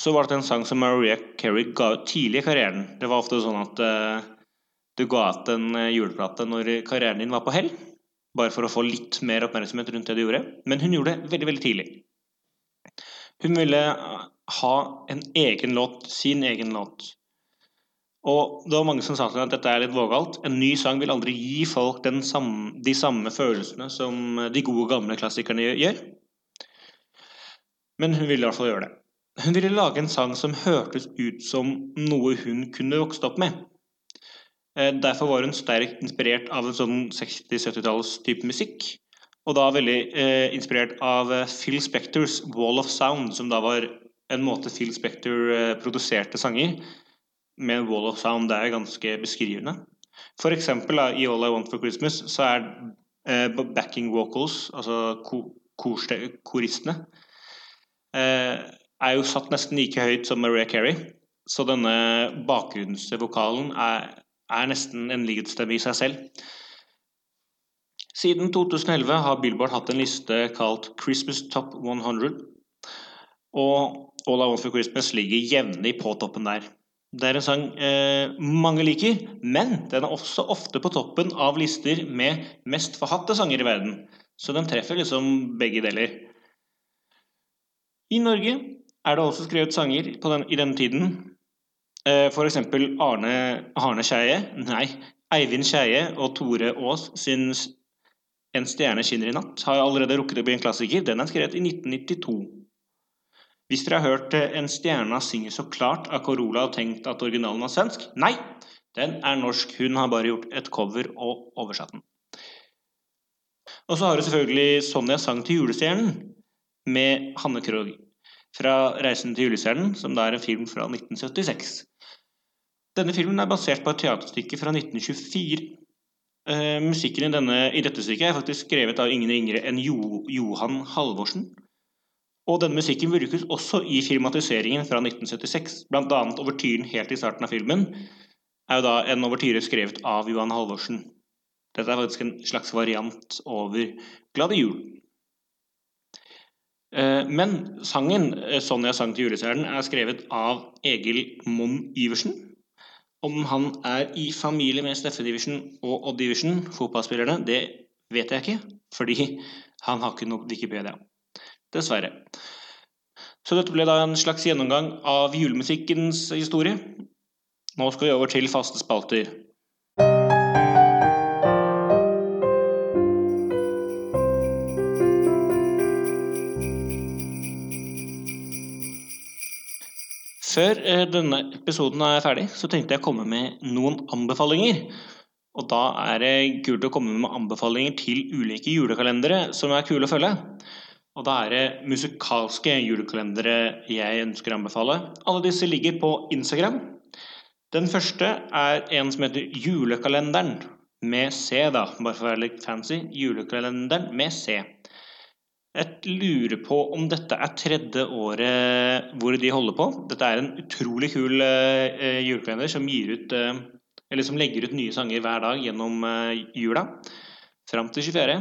så 0.00 0.14
var 0.14 0.26
det 0.26 0.38
en 0.38 0.46
sang 0.46 0.62
som 0.66 0.80
Maria 0.80 1.18
Carey 1.38 1.68
ga 1.76 1.92
ut 1.94 2.06
tidlig 2.08 2.40
i 2.40 2.46
karrieren. 2.46 2.86
Det 2.98 3.10
var 3.10 3.20
ofte 3.20 3.42
sånn 3.42 3.58
at 3.60 3.82
uh, 3.84 4.24
du 4.98 5.04
ga 5.10 5.26
ut 5.34 5.50
en 5.52 5.66
uh, 5.76 5.90
juleplate 5.92 6.46
når 6.48 6.70
karrieren 6.88 7.20
din 7.20 7.34
var 7.34 7.44
på 7.44 7.52
hell. 7.54 7.68
Bare 8.38 8.54
for 8.54 8.64
å 8.64 8.70
få 8.72 8.86
litt 8.86 9.20
mer 9.28 9.44
oppmerksomhet 9.44 9.92
rundt 9.92 10.08
det 10.08 10.16
du 10.16 10.22
gjorde. 10.24 10.40
Men 10.64 10.80
hun 10.80 10.96
gjorde 10.96 11.18
det 11.18 11.34
veldig, 11.34 11.48
veldig 11.50 11.64
tidlig. 11.66 11.86
Hun 13.44 13.58
ville 13.58 13.82
ha 14.60 14.76
en 15.12 15.22
egen 15.38 15.74
låt, 15.76 16.06
sin 16.10 16.44
egen 16.44 16.72
låt. 16.74 17.12
Og 18.22 18.62
det 18.70 18.76
var 18.76 18.86
mange 18.86 19.02
som 19.02 19.16
sa 19.18 19.26
til 19.28 19.40
meg 19.40 19.48
at 19.48 19.56
dette 19.56 19.70
er 19.70 19.82
litt 19.82 19.94
vågalt. 19.94 20.38
En 20.46 20.60
ny 20.60 20.74
sang 20.78 21.00
vil 21.02 21.10
aldri 21.10 21.34
gi 21.34 21.64
folk 21.66 22.06
samme, 22.22 22.76
de 22.84 22.94
samme 22.94 23.32
følelsene 23.34 23.88
som 23.90 24.38
de 24.54 24.62
gode, 24.62 24.86
gamle 24.92 25.16
klassikerne 25.18 25.72
gjør. 25.74 25.98
Men 27.98 28.14
hun 28.14 28.28
ville 28.28 28.44
i 28.44 28.46
hvert 28.46 28.58
fall 28.58 28.70
gjøre 28.70 28.86
det. 28.86 28.92
Hun 29.42 29.54
ville 29.56 29.72
lage 29.72 29.98
en 29.98 30.10
sang 30.12 30.34
som 30.36 30.54
hørtes 30.64 31.08
ut 31.18 31.42
som 31.42 31.72
noe 31.96 32.34
hun 32.44 32.66
kunne 32.74 33.00
vokst 33.00 33.24
opp 33.24 33.38
med. 33.40 33.56
Eh, 34.78 34.92
derfor 35.02 35.28
var 35.30 35.46
hun 35.46 35.56
sterkt 35.56 36.02
inspirert 36.04 36.50
av 36.52 36.68
en 36.68 36.76
sånn 36.76 36.98
60-70-talls 37.12 38.18
type 38.26 38.46
musikk. 38.48 38.84
Og 39.48 39.56
da 39.58 39.66
veldig 39.74 39.98
eh, 40.14 40.48
inspirert 40.54 40.94
av 41.02 41.32
eh, 41.34 41.48
Phil 41.50 41.80
Spectors 41.82 42.38
Wall 42.54 42.78
of 42.82 42.90
Sound, 42.92 43.32
som 43.36 43.50
da 43.50 43.58
var 43.64 43.88
en 44.30 44.44
måte 44.44 44.70
Phil 44.72 44.92
Spector 44.94 45.52
eh, 45.54 45.72
produserte 45.82 46.38
sanger 46.38 46.76
med 47.58 47.88
Wall 47.88 48.10
of 48.10 48.20
Sound. 48.20 48.50
Det 48.50 48.58
er 48.58 48.74
ganske 48.74 49.16
beskrivende. 49.22 49.76
For 50.40 50.54
eksempel 50.54 51.00
i 51.16 51.26
All 51.26 51.46
I 51.46 51.50
Want 51.52 51.70
for 51.72 51.82
Christmas 51.82 52.20
så 52.30 52.46
er 52.46 52.68
eh, 53.28 53.48
backing 53.74 54.12
vocals, 54.14 54.70
altså 54.74 55.18
ko 55.26 55.46
koristene, 55.82 56.94
eh, 58.14 58.60
er 59.02 59.16
jo 59.16 59.24
satt 59.26 59.50
nesten 59.50 59.80
like 59.80 59.98
høyt 59.98 60.28
som 60.28 60.42
Maria 60.44 60.68
Carey. 60.68 60.94
Så 61.50 61.64
denne 61.66 61.90
bakgrunnsvokalen 62.46 63.72
er 63.74 64.12
er 64.52 64.68
nesten 64.70 65.10
en 65.12 65.26
lighetsstemme 65.28 65.76
i 65.76 65.82
seg 65.82 65.96
selv. 65.98 66.42
Siden 68.12 68.52
2011 68.54 69.20
har 69.24 69.40
Billboard 69.40 69.72
hatt 69.72 69.90
en 69.90 70.00
liste 70.02 70.44
kalt 70.56 70.90
Christmas 71.00 71.42
Top 71.52 71.72
100. 71.78 72.36
Og 73.56 74.11
All 74.26 74.42
I 74.42 74.48
Want 74.50 74.62
for 74.62 74.74
Christmas 74.74 75.12
ligger 75.16 75.42
jevnlig 75.50 75.96
på 76.00 76.14
toppen 76.20 76.46
der. 76.48 76.66
Det 77.12 77.28
er 77.28 77.36
en 77.36 77.44
sang 77.44 77.64
eh, 77.76 78.32
mange 78.40 78.84
liker, 78.86 79.18
men 79.44 79.74
den 79.92 80.04
er 80.06 80.12
også 80.14 80.46
ofte 80.52 80.80
på 80.80 80.92
toppen 80.94 81.34
av 81.36 81.58
lister 81.60 82.06
med 82.08 82.46
mest 82.64 82.96
forhatte 83.00 83.36
sanger 83.36 83.60
i 83.60 83.66
verden. 83.68 83.98
Så 84.40 84.54
den 84.56 84.68
treffer 84.70 84.96
liksom 84.96 85.58
begge 85.60 85.82
deler. 85.84 86.14
I 88.12 88.20
Norge 88.22 88.54
er 89.04 89.18
det 89.18 89.24
også 89.24 89.44
skrevet 89.48 89.74
sanger 89.76 90.14
den, 90.16 90.46
i 90.48 90.56
denne 90.56 90.76
tiden 90.78 91.12
Eh, 92.02 92.26
F.eks. 92.34 92.56
Arne, 92.56 93.34
Arne 93.78 94.02
Skeie, 94.02 94.40
nei, 94.58 94.88
Eivind 95.30 95.66
Skeie 95.66 96.08
og 96.16 96.34
Tore 96.34 96.72
Aas 96.74 97.12
sin 97.14 97.52
'En 98.52 98.66
stjerne 98.68 99.04
skinner 99.06 99.30
i 99.30 99.32
natt' 99.32 99.62
har 99.64 99.78
allerede 99.80 100.18
rukket 100.18 100.42
å 100.42 100.44
bli 100.44 100.52
en 100.52 100.60
klassiker. 100.60 101.00
Den 101.00 101.20
er 101.20 101.30
skrevet 101.30 101.54
i 101.54 101.60
1992. 101.62 102.61
Hvis 103.72 103.86
dere 103.86 104.02
har 104.04 104.10
hørt 104.10 104.34
eh, 104.36 104.50
'En 104.52 104.68
stjerna 104.68 105.16
synger 105.24 105.52
så 105.54 105.64
klart' 105.72 106.10
av 106.12 106.20
Corolla 106.26 106.66
og 106.66 106.74
tenkt 106.74 107.06
at 107.08 107.22
originalen 107.24 107.64
er 107.64 107.72
svensk, 107.72 108.02
nei, 108.20 108.34
den 108.98 109.14
er 109.24 109.38
norsk. 109.40 109.72
Hun 109.78 109.96
har 109.96 110.10
bare 110.12 110.28
gjort 110.28 110.50
et 110.52 110.68
cover 110.68 111.08
og 111.16 111.46
oversatt 111.56 111.94
den. 111.94 112.02
Og 113.88 113.96
så 113.96 114.10
har 114.10 114.20
du 114.20 114.22
selvfølgelig 114.26 114.84
Sonja 114.84 115.16
sang 115.16 115.40
til 115.46 115.62
julestjernen 115.62 116.34
med 116.84 117.32
Hanne 117.40 117.64
Krogh 117.64 117.96
fra 118.52 118.92
'Reisen 119.00 119.32
til 119.34 119.48
julestjernen', 119.48 119.96
som 119.96 120.14
da 120.14 120.28
er 120.28 120.36
en 120.36 120.44
film 120.44 120.68
fra 120.68 120.84
1976. 120.84 121.86
Denne 122.96 123.16
filmen 123.16 123.40
er 123.40 123.48
basert 123.48 123.80
på 123.84 123.96
et 123.96 124.04
teaterstykke 124.04 124.60
fra 124.60 124.76
1924. 124.76 125.78
Uh, 126.44 126.76
musikken 126.84 127.30
i, 127.30 127.32
denne, 127.32 127.58
i, 127.72 127.80
dette 127.80 128.02
stykket 128.04 128.28
er 128.28 128.36
faktisk 128.36 128.66
skrevet 128.66 128.98
av 129.00 129.08
ingen 129.08 129.30
yngre 129.30 129.64
enn 129.64 129.78
jo, 129.80 130.26
Johan 130.28 130.82
Halvorsen. 130.84 131.54
Og 132.50 132.58
denne 132.62 132.78
musikken 132.78 133.12
brukes 133.12 133.44
også 133.54 133.82
i 133.86 134.00
filmatiseringen 134.02 134.86
fra 134.88 134.98
1976. 134.98 135.84
Blant 135.90 136.12
annet 136.12 136.40
overtyren 136.42 136.88
helt 136.90 137.12
i 137.12 137.18
starten 137.18 137.46
av 137.46 137.52
filmen 137.52 137.86
er 138.70 138.80
jo 138.80 138.86
da 138.86 138.94
en 139.12 139.26
overtyre 139.28 139.62
skrevet 139.62 140.00
av 140.06 140.30
Johan 140.30 140.54
Halvorsen. 140.54 141.04
Dette 141.76 141.92
er 141.92 142.00
faktisk 142.02 142.24
en 142.24 142.34
slags 142.46 142.74
variant 142.74 143.38
over 143.46 143.94
Glade 144.34 144.58
jul. 144.58 144.74
Eh, 146.92 147.28
men 147.28 147.84
sangen 147.84 148.34
eh, 148.34 148.60
'Sonja 148.60 148.92
sang 148.92 149.14
til 149.14 149.28
julestjernen' 149.28 149.68
er 149.68 149.86
skrevet 149.86 150.26
av 150.30 150.74
Egil 150.84 151.38
Monn 151.46 151.92
Iversen 151.96 152.52
om 153.22 153.44
han 153.46 153.68
er 153.86 154.10
i 154.18 154.32
familie 154.34 154.82
med 154.82 154.98
Steffen 154.98 155.24
Division 155.24 155.60
og 155.82 156.08
Odd 156.10 156.18
Division, 156.18 156.62
fotballspillerne, 156.74 157.44
det 157.46 157.60
vet 158.10 158.30
jeg 158.34 158.42
ikke, 158.42 158.78
fordi 158.94 159.16
han 159.86 160.02
har 160.02 160.12
ikke 160.12 160.28
noe 160.28 160.48
Wikipedia. 160.50 160.96
Dessverre. 161.72 162.12
Så 163.48 163.56
dette 163.58 163.72
ble 163.74 163.86
da 163.88 164.02
en 164.02 164.16
slags 164.18 164.44
gjennomgang 164.46 164.92
av 165.08 165.34
julemusikkens 165.34 166.28
historie. 166.36 166.76
Nå 167.80 167.88
skal 167.94 168.10
vi 168.10 168.14
over 168.14 168.30
til 168.30 168.50
faste 168.52 168.78
spalter. 168.78 169.30
Før 180.52 180.76
eh, 180.84 181.06
denne 181.08 181.38
episoden 181.56 182.02
er 182.04 182.20
ferdig, 182.20 182.44
så 182.52 182.68
tenkte 182.68 182.92
jeg 182.92 183.00
å 183.00 183.06
komme 183.06 183.24
med 183.24 183.62
noen 183.64 184.02
anbefalinger. 184.12 184.84
Og 185.56 185.68
da 185.70 185.82
er 186.12 186.20
det 186.20 186.34
kult 186.66 186.84
å 186.84 186.90
komme 186.92 187.14
med 187.16 187.32
anbefalinger 187.32 187.96
til 188.00 188.26
ulike 188.36 188.72
julekalendere 188.72 189.46
som 189.56 189.72
er 189.72 189.86
kule 189.88 190.04
å 190.08 190.12
følge. 190.12 190.34
Og 191.12 191.26
da 191.28 191.34
er 191.44 191.52
det 191.52 191.64
musikalske 191.88 192.72
julekalendere 192.80 193.84
jeg 193.90 194.22
ønsker 194.24 194.54
å 194.54 194.60
anbefale. 194.60 194.98
Alle 195.28 195.44
disse 195.44 195.68
ligger 195.68 195.98
på 196.00 196.12
Instagram. 196.32 196.78
Den 197.72 197.88
første 197.88 198.28
er 198.52 198.86
en 198.96 199.10
som 199.12 199.26
heter 199.26 199.52
Julekalenderen, 199.64 200.56
med 201.02 201.32
C, 201.34 201.58
da, 201.74 201.86
bare 201.98 202.14
for 202.14 202.28
å 202.28 202.30
være 202.30 202.42
litt 202.44 202.62
fancy. 202.62 203.00
Julekalenderen 203.16 204.12
med 204.16 204.32
C. 204.32 204.60
Jeg 205.72 206.18
lurer 206.20 206.60
på 206.62 206.78
om 206.94 207.06
dette 207.08 207.34
er 207.34 207.54
tredje 207.56 208.04
året 208.04 209.14
hvor 209.18 209.34
de 209.40 209.52
holder 209.54 209.76
på. 209.78 209.86
Dette 210.12 210.28
er 210.28 210.42
en 210.42 210.50
utrolig 210.60 211.10
kul 211.14 211.40
uh, 211.40 212.20
julekalender 212.22 212.70
som, 212.70 212.86
ut, 212.86 213.32
uh, 213.32 214.22
som 214.28 214.38
legger 214.38 214.68
ut 214.68 214.76
nye 214.76 214.92
sanger 214.94 215.24
hver 215.24 215.42
dag 215.46 215.64
gjennom 215.64 216.04
uh, 216.04 216.36
jula. 216.52 216.86
Fram 217.72 217.88
til 217.94 218.12
24. 218.12 218.36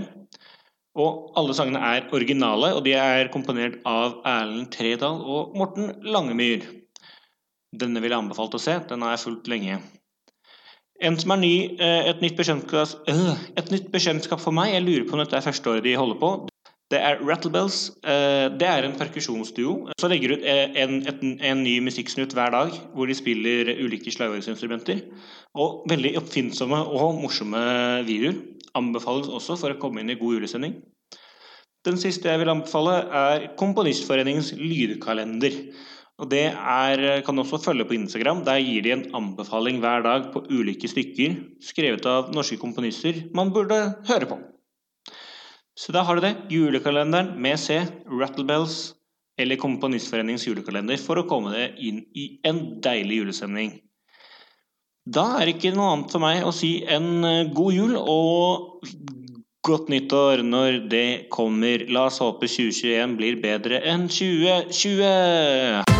Og 1.00 1.32
alle 1.40 1.56
sangene 1.56 1.80
er 1.80 2.10
originale, 2.12 2.74
og 2.76 2.84
de 2.84 2.98
er 3.00 3.32
komponert 3.32 3.80
av 3.88 4.20
Erlend 4.28 4.72
Tredal 4.74 5.22
og 5.24 5.56
Morten 5.56 5.94
Langemyr. 6.04 6.66
Denne 7.72 8.04
vil 8.04 8.12
jeg 8.12 8.20
anbefalt 8.20 8.58
å 8.58 8.60
se. 8.60 8.76
Den 8.90 9.06
har 9.06 9.16
jeg 9.16 9.24
fulgt 9.24 9.48
lenge. 9.52 9.80
En 11.02 11.16
som 11.18 11.32
er 11.34 11.40
ny, 11.42 11.56
et 11.80 12.20
nytt, 12.22 12.42
et 12.44 13.72
nytt 13.74 13.88
bekjentskap 13.94 14.44
for 14.44 14.54
meg, 14.54 14.76
jeg 14.76 14.86
lurer 14.86 15.08
på 15.08 15.16
om 15.16 15.24
dette 15.24 15.40
er 15.40 15.48
første 15.48 15.72
året 15.72 15.88
de 15.88 15.96
holder 15.98 16.20
på, 16.22 16.34
det 16.92 17.00
er 17.00 17.22
Rattlebells. 17.24 17.90
Eh, 18.04 18.48
det 18.60 18.68
er 18.68 18.84
en 18.84 18.96
perkusjonsduo 19.00 19.94
Så 20.00 20.10
legger 20.12 20.36
ut 20.36 20.44
eh, 20.44 20.74
en, 20.84 20.98
en, 21.08 21.36
en 21.40 21.62
ny 21.64 21.78
musikksnutt 21.84 22.36
hver 22.36 22.52
dag 22.52 22.76
hvor 22.96 23.08
de 23.08 23.16
spiller 23.16 23.72
ulike 23.80 24.12
slagverksinstrumenter. 24.12 25.06
Og 25.56 25.86
veldig 25.92 26.18
oppfinnsomme 26.20 26.82
og 26.92 27.22
morsomme 27.24 27.62
videoer. 28.08 28.42
Anbefales 28.78 29.30
også 29.32 29.58
for 29.60 29.74
å 29.74 29.80
komme 29.82 30.04
inn 30.04 30.14
i 30.14 30.20
god 30.20 30.40
julesending. 30.40 30.78
Den 31.86 31.98
siste 31.98 32.30
jeg 32.30 32.42
vil 32.44 32.52
anbefale, 32.52 33.00
er 33.10 33.48
Komponistforeningens 33.58 34.54
lydkalender. 34.60 35.56
Og 36.22 36.30
Det 36.30 36.44
er, 36.54 37.22
kan 37.26 37.42
også 37.42 37.58
følge 37.64 37.88
på 37.90 37.96
Instagram. 37.98 38.44
Der 38.46 38.62
gir 38.62 38.86
de 38.86 38.94
en 38.94 39.08
anbefaling 39.18 39.80
hver 39.82 40.04
dag 40.06 40.30
på 40.34 40.44
ulike 40.54 40.90
stykker 40.92 41.40
skrevet 41.66 42.06
av 42.06 42.30
norske 42.36 42.60
komponister 42.62 43.24
man 43.34 43.50
burde 43.50 43.80
høre 44.06 44.30
på. 44.30 44.38
Så 45.74 45.96
da 45.96 46.04
har 46.06 46.20
du 46.20 46.22
det. 46.22 46.36
Julekalenderen 46.54 47.34
med 47.42 47.58
C, 47.58 47.80
Rattlebells 48.06 48.94
eller 49.42 49.58
Komponistforeningens 49.58 50.46
julekalender 50.46 51.00
for 51.02 51.18
å 51.18 51.26
komme 51.26 51.56
deg 51.56 51.80
inn 51.82 52.04
i 52.14 52.28
en 52.46 52.82
deilig 52.84 53.24
julestemning. 53.24 53.80
Da 55.10 55.24
er 55.40 55.48
det 55.50 55.56
ikke 55.56 55.72
noe 55.74 55.96
annet 55.96 56.12
for 56.14 56.22
meg 56.22 56.44
å 56.46 56.52
si 56.54 56.76
enn 56.86 57.26
eh, 57.26 57.48
god 57.58 57.74
jul 57.74 57.96
og 57.98 58.86
godt 59.66 59.90
nyttår 59.90 60.44
når 60.46 60.78
det 60.94 61.08
kommer. 61.34 61.88
La 61.90 62.06
oss 62.12 62.22
håpe 62.22 62.46
2021 62.46 63.18
blir 63.18 63.42
bedre 63.42 63.82
enn 63.82 64.06
2020! 64.10 65.91